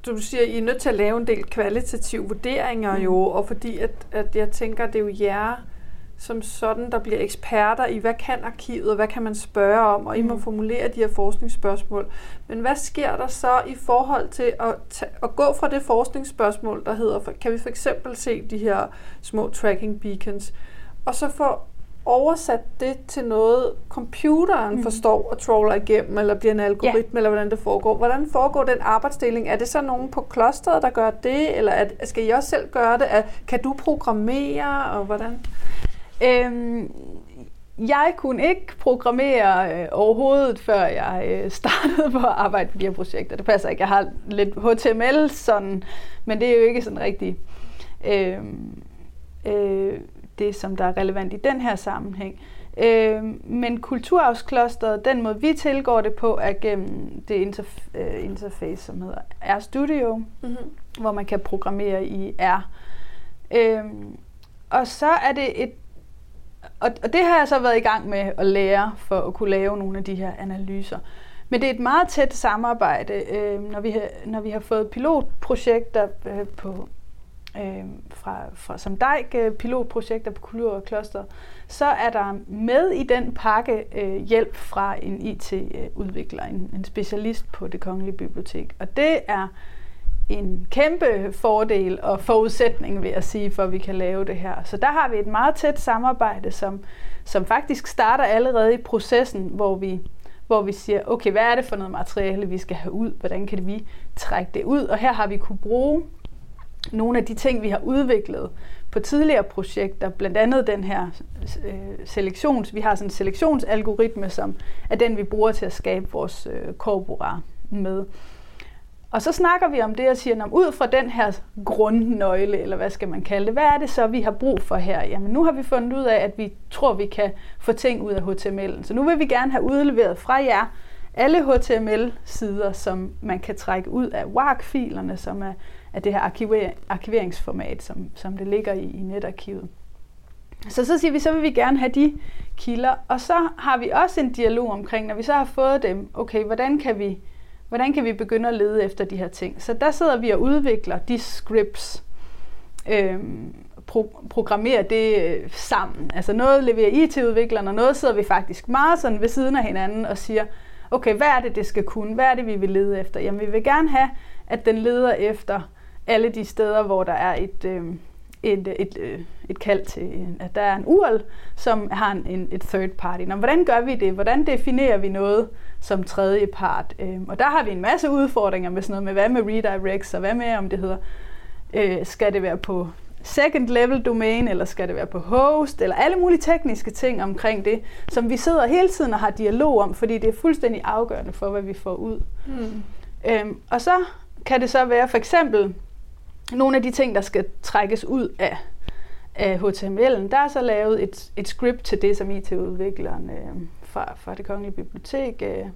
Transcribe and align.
du 0.07 0.17
siger, 0.17 0.43
I 0.43 0.59
er 0.59 0.63
nødt 0.63 0.81
til 0.81 0.89
at 0.89 0.95
lave 0.95 1.21
en 1.21 1.27
del 1.27 1.45
kvalitative 1.45 2.29
vurderinger 2.29 2.99
jo, 2.99 3.11
mm. 3.11 3.37
og 3.37 3.47
fordi 3.47 3.79
at, 3.79 4.07
at 4.13 4.37
jeg 4.37 4.51
tænker, 4.51 4.87
det 4.87 4.95
er 4.95 5.01
jo 5.01 5.15
jer, 5.21 5.57
som 6.23 6.43
sådan, 6.43 6.93
der 6.93 6.99
bliver 6.99 7.21
eksperter 7.21 7.87
i, 7.87 7.99
hvad 7.99 8.15
kan 8.15 8.45
arkivet, 8.45 8.91
og 8.91 8.97
hvad 8.97 9.09
kan 9.09 9.23
man 9.23 9.35
spørge 9.35 9.81
om, 9.81 10.07
og 10.07 10.19
I 10.19 10.23
må 10.23 10.35
mm. 10.35 10.41
formulere 10.41 10.89
de 10.89 11.01
her 11.01 11.09
forskningsspørgsmål. 11.09 12.07
Men 12.49 12.61
hvad 12.61 12.77
sker 12.77 13.17
der 13.17 13.27
så 13.27 13.61
i 13.67 13.75
forhold 13.75 14.29
til 14.29 14.53
at, 14.61 14.75
tage, 14.91 15.11
at 15.23 15.37
gå 15.37 15.53
fra 15.61 15.69
det 15.69 15.83
forskningsspørgsmål, 15.83 16.83
der 16.87 16.95
hedder, 16.95 17.21
kan 17.41 17.53
vi 17.53 17.59
for 17.59 17.69
eksempel 17.69 18.17
se 18.17 18.43
de 18.43 18.59
her 18.59 18.87
små 19.23 19.49
tracking 19.49 20.01
beacons, 20.01 20.55
og 21.05 21.15
så 21.15 21.29
få 21.29 21.45
oversat 22.05 22.81
det 22.81 22.97
til 23.09 23.25
noget, 23.25 23.73
computeren 23.89 24.77
mm. 24.77 24.83
forstår 24.83 25.31
og 25.31 25.39
troller 25.39 25.75
igennem, 25.75 26.19
eller 26.19 26.35
bliver 26.35 26.53
en 26.53 26.61
algoritme, 26.61 27.01
yeah. 27.01 27.17
eller 27.17 27.31
hvordan 27.31 27.51
det 27.51 27.59
foregår. 27.59 27.97
Hvordan 27.97 28.29
foregår 28.33 28.65
den 28.65 28.79
arbejdsdeling? 28.81 29.49
Er 29.49 29.57
det 29.57 29.69
så 29.69 29.81
nogen 29.81 30.11
på 30.11 30.21
klosteret, 30.21 30.83
der 30.83 30.91
gør 30.91 31.11
det, 31.11 31.59
eller 31.59 31.73
er, 31.73 31.87
skal 32.05 32.27
I 32.27 32.31
også 32.31 32.49
selv 32.49 32.71
gøre 32.71 32.99
det? 32.99 33.07
Er, 33.11 33.23
kan 33.49 33.63
du 33.63 33.75
programmere, 33.79 34.85
og 34.85 35.05
hvordan? 35.05 35.41
Øhm, 36.25 36.93
jeg 37.79 38.15
kunne 38.17 38.49
ikke 38.49 38.77
programmere 38.79 39.83
øh, 39.83 39.89
overhovedet, 39.93 40.59
før 40.59 40.85
jeg 40.85 41.25
øh, 41.29 41.51
startede 41.61 42.11
på 42.11 42.19
at 42.19 42.35
arbejde 42.37 42.71
på 42.73 42.79
de 42.79 42.87
her 42.87 42.93
projekter. 42.93 43.37
Det 43.37 43.45
passer 43.45 43.69
ikke. 43.69 43.81
Jeg 43.81 43.89
har 43.89 44.09
lidt 44.29 44.55
HTML, 44.55 45.31
sådan, 45.31 45.85
men 46.25 46.41
det 46.41 46.49
er 46.49 46.61
jo 46.61 46.67
ikke 46.67 46.83
sådan 46.83 47.01
rigtig 47.01 47.37
øh, 48.07 48.39
øh, 49.47 50.01
det, 50.39 50.55
som 50.55 50.77
der 50.77 50.85
er 50.85 50.97
relevant 50.97 51.33
i 51.33 51.37
den 51.37 51.61
her 51.61 51.77
sammenhæng. 51.77 52.41
Øh, 52.79 53.23
men 53.45 53.81
kulturarvsklosteret, 53.81 55.05
den 55.05 55.23
måde 55.23 55.41
vi 55.41 55.53
tilgår 55.53 56.01
det 56.01 56.15
på, 56.15 56.39
er 56.43 56.53
gennem 56.53 57.23
det 57.29 57.47
interf- 57.47 57.99
øh, 57.99 58.25
interface, 58.25 58.85
som 58.85 59.03
hedder 59.03 59.19
RStudio, 59.43 60.17
mm-hmm. 60.17 60.57
hvor 61.01 61.13
man 61.13 61.25
kan 61.25 61.41
programmere 61.41 62.05
i 62.05 62.35
R. 62.41 62.71
Øh, 63.57 63.85
og 64.71 64.87
så 64.87 65.07
er 65.07 65.33
det 65.33 65.63
et 65.63 65.73
og, 66.81 66.91
og 67.03 67.13
det 67.13 67.25
har 67.25 67.39
jeg 67.39 67.49
så 67.49 67.59
været 67.59 67.77
i 67.77 67.81
gang 67.81 68.09
med 68.09 68.33
at 68.37 68.47
lære 68.47 68.93
for 68.97 69.21
at 69.21 69.35
kunne 69.35 69.51
lave 69.51 69.77
nogle 69.79 69.99
af 69.99 70.05
de 70.05 70.15
her 70.15 70.33
analyser. 70.39 70.99
Men 71.49 71.61
det 71.61 71.67
er 71.67 71.75
et 71.75 71.81
meget 71.81 72.09
tæt 72.09 72.35
samarbejde, 72.35 73.15
øh, 73.31 73.63
når, 73.63 73.81
vi 73.81 73.91
har, 73.91 74.03
når 74.27 74.41
vi 74.41 74.51
har 74.51 74.61
fået 74.61 74.91
pilotprojekter 74.91 76.09
øh, 76.27 76.49
på, 76.49 76.89
øh, 77.57 77.85
fra, 78.11 78.41
fra, 78.55 78.79
som 78.79 78.97
DEIK, 78.97 79.35
øh, 79.35 79.53
pilotprojekter 79.53 80.31
på 80.31 80.41
Kultur 80.41 80.73
og 80.73 80.85
Kloster, 80.85 81.25
så 81.69 81.85
er 81.85 82.11
der 82.11 82.39
med 82.47 82.91
i 82.91 83.03
den 83.03 83.35
pakke 83.35 83.85
øh, 83.95 84.17
hjælp 84.17 84.57
fra 84.57 84.97
en 85.03 85.23
IT-udvikler, 85.23 86.45
en, 86.45 86.71
en 86.75 86.85
specialist 86.85 87.53
på 87.53 87.69
det 87.69 87.81
kongelige 87.81 88.17
bibliotek. 88.17 88.75
Og 88.79 88.97
det 88.97 89.21
er 89.29 89.49
en 90.29 90.67
kæmpe 90.71 91.33
fordel 91.33 91.99
og 92.03 92.21
forudsætning, 92.21 93.03
vil 93.03 93.11
jeg 93.11 93.25
sige, 93.25 93.51
for 93.51 93.63
at 93.63 93.73
vi 93.73 93.79
kan 93.79 93.95
lave 93.95 94.25
det 94.25 94.37
her. 94.37 94.55
Så 94.65 94.77
der 94.77 94.93
har 94.93 95.09
vi 95.09 95.19
et 95.19 95.27
meget 95.27 95.55
tæt 95.55 95.81
samarbejde, 95.81 96.51
som, 96.51 96.81
som 97.25 97.45
faktisk 97.45 97.87
starter 97.87 98.25
allerede 98.25 98.75
i 98.75 98.77
processen, 98.77 99.43
hvor 99.43 99.75
vi, 99.75 100.01
hvor 100.47 100.63
vi 100.63 100.73
siger, 100.73 101.01
okay, 101.07 101.31
hvad 101.33 101.43
er 101.43 101.55
det 101.55 101.65
for 101.65 101.77
noget 101.77 101.91
materiale, 101.91 102.47
vi 102.47 102.59
skal 102.59 102.77
have 102.77 102.93
ud? 102.93 103.11
Hvordan 103.21 103.47
kan 103.47 103.67
vi 103.67 103.87
trække 104.17 104.51
det 104.55 104.65
ud? 104.65 104.85
Og 104.85 104.99
her 104.99 105.13
har 105.13 105.27
vi 105.27 105.37
kunne 105.37 105.59
bruge 105.59 106.03
nogle 106.93 107.19
af 107.19 107.25
de 107.25 107.35
ting, 107.35 107.63
vi 107.63 107.69
har 107.69 107.81
udviklet 107.83 108.51
på 108.91 109.01
tidligere 109.01 109.43
projekter, 109.43 110.09
blandt 110.09 110.37
andet 110.37 110.67
den 110.67 110.85
her 110.85 111.07
øh, 111.65 111.75
selektions, 112.05 112.75
vi 112.75 112.81
har 112.81 112.95
sådan 112.95 113.07
en 113.07 113.11
selektionsalgoritme, 113.11 114.31
som 114.31 114.57
er 114.91 114.97
den, 114.97 115.17
vi 115.17 115.23
bruger 115.23 115.53
til 115.53 115.67
at 115.67 115.73
skabe 115.73 116.11
vores 116.13 116.49
øh, 116.51 116.75
korpora 116.75 117.41
med. 117.71 118.05
Og 119.13 119.23
så 119.23 119.33
snakker 119.33 119.69
vi 119.69 119.81
om 119.81 119.95
det 119.95 120.09
og 120.09 120.17
siger, 120.17 120.49
ud 120.53 120.73
fra 120.73 120.87
den 120.87 121.11
her 121.11 121.33
grundnøgle, 121.65 122.59
eller 122.59 122.77
hvad 122.77 122.91
skal 122.91 123.09
man 123.09 123.23
kalde 123.23 123.47
det, 123.47 123.53
hvad 123.53 123.63
er 123.63 123.79
det 123.79 123.91
så, 123.91 124.07
vi 124.07 124.21
har 124.21 124.31
brug 124.31 124.61
for 124.61 124.77
her? 124.77 125.05
Jamen 125.05 125.31
nu 125.31 125.45
har 125.45 125.53
vi 125.53 125.63
fundet 125.63 125.99
ud 125.99 126.05
af, 126.05 126.17
at 126.17 126.39
vi 126.39 126.53
tror, 126.71 126.95
vi 126.95 127.07
kan 127.07 127.31
få 127.59 127.73
ting 127.73 128.03
ud 128.03 128.13
af 128.13 128.21
HTML'en. 128.21 128.83
Så 128.83 128.95
nu 128.95 129.03
vil 129.03 129.19
vi 129.19 129.27
gerne 129.27 129.53
have 129.53 129.65
udleveret 129.65 130.19
fra 130.19 130.35
jer 130.35 130.73
alle 131.15 131.45
HTML-sider, 131.45 132.73
som 132.73 133.11
man 133.23 133.39
kan 133.39 133.57
trække 133.57 133.91
ud 133.91 134.07
af 134.07 134.25
WARC-filerne, 134.25 135.17
som 135.17 135.43
er, 135.43 135.53
er 135.93 136.01
det 136.01 136.13
her 136.13 136.21
arkiver, 136.21 136.71
arkiveringsformat, 136.89 137.83
som, 137.83 138.11
som 138.15 138.37
det 138.37 138.47
ligger 138.47 138.73
i, 138.73 138.91
i 138.91 139.01
netarkivet. 139.01 139.69
Så 140.69 140.85
så 140.85 140.99
siger 140.99 141.13
vi, 141.13 141.19
så 141.19 141.33
vil 141.33 141.43
vi 141.43 141.51
gerne 141.51 141.79
have 141.79 141.93
de 141.95 142.19
kilder, 142.57 142.95
og 143.09 143.21
så 143.21 143.49
har 143.59 143.77
vi 143.77 143.91
også 143.91 144.21
en 144.21 144.33
dialog 144.33 144.71
omkring, 144.71 145.07
når 145.07 145.15
vi 145.15 145.23
så 145.23 145.33
har 145.33 145.45
fået 145.45 145.83
dem, 145.83 146.09
okay, 146.15 146.45
hvordan 146.45 146.79
kan 146.79 146.99
vi 146.99 147.19
Hvordan 147.73 147.93
kan 147.93 148.05
vi 148.05 148.13
begynde 148.13 148.49
at 148.49 148.55
lede 148.55 148.85
efter 148.85 149.05
de 149.05 149.17
her 149.17 149.29
ting? 149.29 149.63
Så 149.63 149.73
der 149.73 149.91
sidder 149.91 150.17
vi 150.17 150.31
og 150.31 150.41
udvikler 150.41 150.99
de 150.99 151.19
scripts, 151.19 152.05
øhm, 152.91 153.55
pro- 153.91 154.27
programmerer 154.31 154.83
det 154.83 155.25
øh, 155.25 155.51
sammen. 155.53 156.11
Altså 156.15 156.33
noget 156.33 156.65
leverer 156.65 156.89
IT-udviklerne, 156.93 157.71
og 157.71 157.75
noget 157.75 157.97
sidder 157.97 158.15
vi 158.15 158.23
faktisk 158.23 158.69
meget 158.69 158.99
sådan 158.99 159.21
ved 159.21 159.29
siden 159.29 159.57
af 159.57 159.65
hinanden 159.65 160.07
og 160.07 160.19
siger, 160.19 160.45
okay, 160.91 161.15
hvad 161.15 161.27
er 161.27 161.41
det, 161.41 161.57
det 161.57 161.67
skal 161.67 161.83
kunne? 161.83 162.15
Hvad 162.15 162.25
er 162.25 162.35
det, 162.35 162.47
vi 162.47 162.57
vil 162.57 162.71
lede 162.71 163.01
efter? 163.01 163.21
Jamen, 163.21 163.41
vi 163.41 163.47
vil 163.47 163.65
gerne 163.65 163.89
have, 163.89 164.11
at 164.47 164.67
den 164.67 164.79
leder 164.79 165.13
efter 165.13 165.61
alle 166.07 166.29
de 166.29 166.45
steder, 166.45 166.83
hvor 166.83 167.05
der 167.05 167.13
er 167.13 167.35
et, 167.35 167.65
øhm, 167.65 167.89
øh, 168.45 168.51
et, 168.53 168.69
et, 168.69 168.77
et, 168.79 168.99
øh, 169.01 169.21
et 169.49 169.59
kald 169.59 169.85
til, 169.85 170.27
at 170.41 170.55
der 170.55 170.61
er 170.61 170.77
en 170.77 170.85
URL, 170.87 171.23
som 171.57 171.91
har 171.91 172.13
en, 172.13 172.27
en, 172.27 172.49
et 172.53 172.61
third 172.61 172.91
party. 172.91 173.25
Nå, 173.25 173.35
hvordan 173.35 173.65
gør 173.65 173.81
vi 173.81 173.95
det? 173.95 174.13
Hvordan 174.13 174.47
definerer 174.47 174.97
vi 174.97 175.09
noget 175.09 175.49
som 175.83 176.05
tredje 176.05 176.47
part. 176.47 176.95
Øhm, 176.99 177.29
og 177.29 177.39
der 177.39 177.45
har 177.45 177.65
vi 177.65 177.71
en 177.71 177.81
masse 177.81 178.11
udfordringer 178.11 178.71
med 178.71 178.83
sådan 178.83 178.93
noget 178.93 179.05
med, 179.05 179.13
hvad 179.13 179.43
med 179.43 179.55
redirects, 179.55 180.15
og 180.15 180.21
hvad 180.21 180.35
med, 180.35 180.57
om 180.57 180.69
det 180.69 180.79
hedder, 180.79 180.97
øh, 181.75 182.07
skal 182.07 182.33
det 182.33 182.43
være 182.43 182.57
på 182.57 182.89
second 183.23 183.69
level 183.69 184.03
domain, 184.03 184.49
eller 184.49 184.65
skal 184.65 184.89
det 184.89 184.97
være 184.97 185.07
på 185.07 185.19
host, 185.19 185.83
eller 185.83 185.97
alle 185.97 186.17
mulige 186.17 186.41
tekniske 186.41 186.91
ting 186.91 187.23
omkring 187.23 187.65
det, 187.65 187.81
som 188.09 188.31
vi 188.31 188.37
sidder 188.37 188.67
hele 188.67 188.89
tiden 188.89 189.13
og 189.13 189.21
har 189.21 189.31
dialog 189.31 189.79
om, 189.79 189.95
fordi 189.95 190.19
det 190.19 190.29
er 190.29 190.41
fuldstændig 190.41 190.81
afgørende 190.85 191.33
for, 191.33 191.51
hvad 191.51 191.63
vi 191.63 191.75
får 191.75 191.95
ud. 191.95 192.21
Mm. 192.47 192.83
Øhm, 193.31 193.59
og 193.71 193.81
så 193.81 193.93
kan 194.47 194.61
det 194.61 194.71
så 194.71 194.85
være 194.85 195.09
for 195.09 195.17
eksempel 195.17 195.75
nogle 196.53 196.77
af 196.77 196.83
de 196.83 196.91
ting, 196.91 197.15
der 197.15 197.21
skal 197.21 197.45
trækkes 197.63 198.05
ud 198.05 198.35
af, 198.39 198.57
af 199.35 199.57
HTML'en. 199.57 200.29
Der 200.29 200.39
er 200.39 200.49
så 200.49 200.61
lavet 200.61 201.03
et, 201.03 201.31
et 201.37 201.49
script 201.49 201.85
til 201.85 202.03
det, 202.03 202.17
som 202.17 202.31
IT-udvikleren 202.31 203.31
øh, 203.31 203.63
fra, 203.93 204.13
fra 204.17 204.35
det 204.35 204.47
kongelige 204.47 204.73
bibliotek 204.73 205.43
øh, 205.43 205.67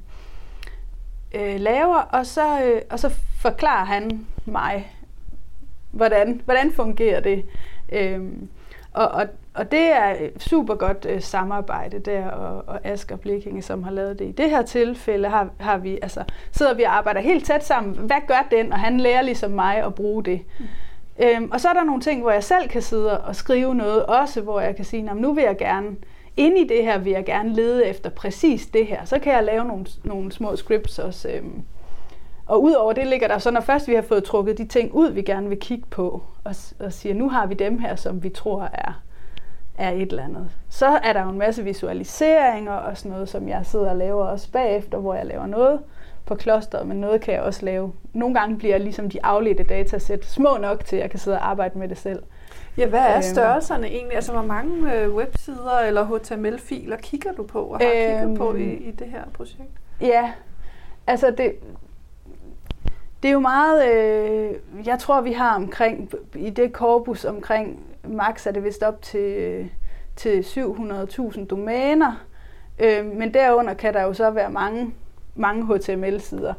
øh, 1.35 1.61
laver, 1.61 1.97
og 1.97 2.27
så, 2.27 2.63
øh, 2.65 2.83
og 2.91 2.99
så 2.99 3.09
forklarer 3.41 3.85
han 3.85 4.27
mig, 4.45 4.93
hvordan, 5.91 6.41
hvordan 6.45 6.73
fungerer 6.73 7.21
det. 7.21 7.45
Øhm, 7.93 8.49
og, 8.93 9.09
og, 9.09 9.27
og 9.55 9.71
det 9.71 9.93
er 9.93 10.15
super 10.39 10.75
godt 10.75 11.07
øh, 11.09 11.23
samarbejde 11.23 11.99
der, 11.99 12.29
og, 12.29 12.65
og 12.67 12.81
Asger 12.85 13.17
Blikkinge, 13.17 13.63
som 13.63 13.83
har 13.83 13.91
lavet 13.91 14.19
det. 14.19 14.25
I 14.25 14.33
det 14.33 14.51
her 14.51 14.63
tilfælde 14.63 15.29
har, 15.29 15.51
har 15.61 15.79
vi, 15.79 15.99
altså, 16.03 16.25
sidder 16.53 16.75
vi 16.75 16.83
og 16.83 16.97
arbejder 16.97 17.21
helt 17.21 17.45
tæt 17.47 17.65
sammen. 17.65 17.95
Hvad 17.95 18.21
gør 18.29 18.47
den? 18.51 18.73
Og 18.73 18.79
han 18.79 19.01
lærer 19.01 19.23
ligesom 19.23 19.51
mig 19.51 19.77
at 19.77 19.95
bruge 19.95 20.25
det. 20.25 20.41
Mm. 20.59 20.65
Øhm, 21.19 21.51
og 21.53 21.61
så 21.61 21.69
er 21.69 21.73
der 21.73 21.85
nogle 21.85 22.01
ting, 22.01 22.21
hvor 22.23 22.31
jeg 22.31 22.45
selv 22.45 22.69
kan 22.69 22.83
sidde 22.83 23.21
og 23.21 23.37
skrive 23.37 23.75
noget, 23.75 24.07
også 24.07 24.41
hvor 24.41 24.61
jeg 24.61 24.77
kan 24.77 24.85
sige, 24.85 25.15
nu 25.15 25.33
vil 25.33 25.45
jeg 25.45 25.57
gerne, 25.59 25.97
inde 26.37 26.61
i 26.61 26.69
det 26.69 26.85
her 26.85 26.99
vil 26.99 27.13
jeg 27.13 27.25
gerne 27.25 27.55
lede 27.55 27.87
efter 27.87 28.11
præcis 28.11 28.67
det 28.67 28.87
her. 28.87 29.05
Så 29.05 29.19
kan 29.19 29.33
jeg 29.33 29.45
lave 29.45 29.65
nogle, 29.65 29.87
nogle 30.05 30.33
små 30.33 30.57
scripts 30.57 30.99
også. 30.99 31.29
Øhm, 31.29 31.63
og 32.47 32.63
udover 32.63 32.93
det 32.93 33.07
ligger 33.07 33.29
der 33.29 33.39
så, 33.39 33.51
når 33.51 33.61
først 33.61 33.89
vi 33.89 33.95
har 33.95 34.03
fået 34.03 34.25
trukket 34.25 34.59
de 34.59 34.67
ting 34.67 34.95
ud, 34.95 35.11
vi 35.11 35.23
gerne 35.23 35.49
vil 35.49 35.61
kigge 35.61 35.85
på, 35.91 36.23
og, 36.45 36.55
og 36.79 36.93
siger, 36.93 37.15
nu 37.15 37.29
har 37.29 37.47
vi 37.47 37.55
dem 37.55 37.79
her, 37.79 37.97
som 37.97 38.23
vi 38.23 38.29
tror 38.29 38.71
er, 38.73 39.03
er 39.79 39.91
et 39.91 40.03
eller 40.03 40.25
andet. 40.25 40.51
Så 40.69 40.87
er 40.87 41.13
der 41.13 41.23
jo 41.23 41.29
en 41.29 41.39
masse 41.39 41.65
visualiseringer 41.65 42.73
og 42.73 42.97
sådan 42.97 43.13
noget, 43.13 43.29
som 43.29 43.49
jeg 43.49 43.67
sidder 43.67 43.91
og 43.91 43.97
laver 43.97 44.25
også 44.25 44.51
bagefter, 44.53 44.99
hvor 44.99 45.15
jeg 45.15 45.27
laver 45.27 45.47
noget 45.47 45.81
på 46.27 46.35
klosteret, 46.35 46.87
men 46.87 46.97
noget 46.97 47.21
kan 47.21 47.35
jeg 47.35 47.43
også 47.43 47.65
lave. 47.65 47.93
Nogle 48.13 48.35
gange 48.35 48.59
bliver 48.59 48.79
ligesom 48.79 49.11
de 49.11 49.25
afledte 49.25 49.63
datasæt 49.63 50.25
små 50.25 50.57
nok 50.61 50.85
til, 50.85 50.97
at 50.97 51.03
jeg 51.03 51.11
kan 51.11 51.19
sidde 51.19 51.37
og 51.37 51.51
arbejde 51.51 51.79
med 51.79 51.89
det 51.89 51.99
selv. 51.99 52.23
Ja, 52.79 52.87
hvad 52.87 53.01
er 53.01 53.15
øhm. 53.15 53.23
størrelserne 53.23 53.87
egentlig? 53.87 54.15
Altså, 54.15 54.33
hvor 54.33 54.43
mange 54.43 54.95
øh, 54.95 55.15
websider 55.15 55.79
eller 55.79 56.05
HTML-filer 56.05 56.97
kigger 56.97 57.33
du 57.33 57.43
på 57.43 57.61
og 57.61 57.79
har 57.79 57.87
øhm, 57.87 58.21
kigget 58.21 58.39
på 58.39 58.55
i, 58.55 58.73
i 58.75 58.91
det 58.91 59.07
her 59.07 59.25
projekt? 59.35 59.71
Ja, 60.01 60.33
altså 61.07 61.31
det, 61.31 61.55
det 63.23 63.29
er 63.29 63.33
jo 63.33 63.41
meget, 63.41 63.95
øh, 63.95 64.55
jeg 64.87 64.99
tror 64.99 65.21
vi 65.21 65.33
har 65.33 65.55
omkring, 65.55 66.13
i 66.35 66.51
det 66.51 66.73
korpus 66.73 67.25
omkring, 67.25 67.83
max 68.05 68.47
er 68.47 68.51
det 68.51 68.65
vist 68.65 68.83
op 68.83 69.03
til, 69.03 69.71
til 70.17 70.41
700.000 70.41 71.47
domæner, 71.47 72.25
øh, 72.79 73.07
men 73.07 73.35
derunder 73.35 73.75
kan 73.75 73.95
der 73.95 74.03
jo 74.03 74.13
så 74.13 74.31
være 74.31 74.51
mange, 74.51 74.95
mange 75.35 75.77
HTML-sider. 75.77 76.55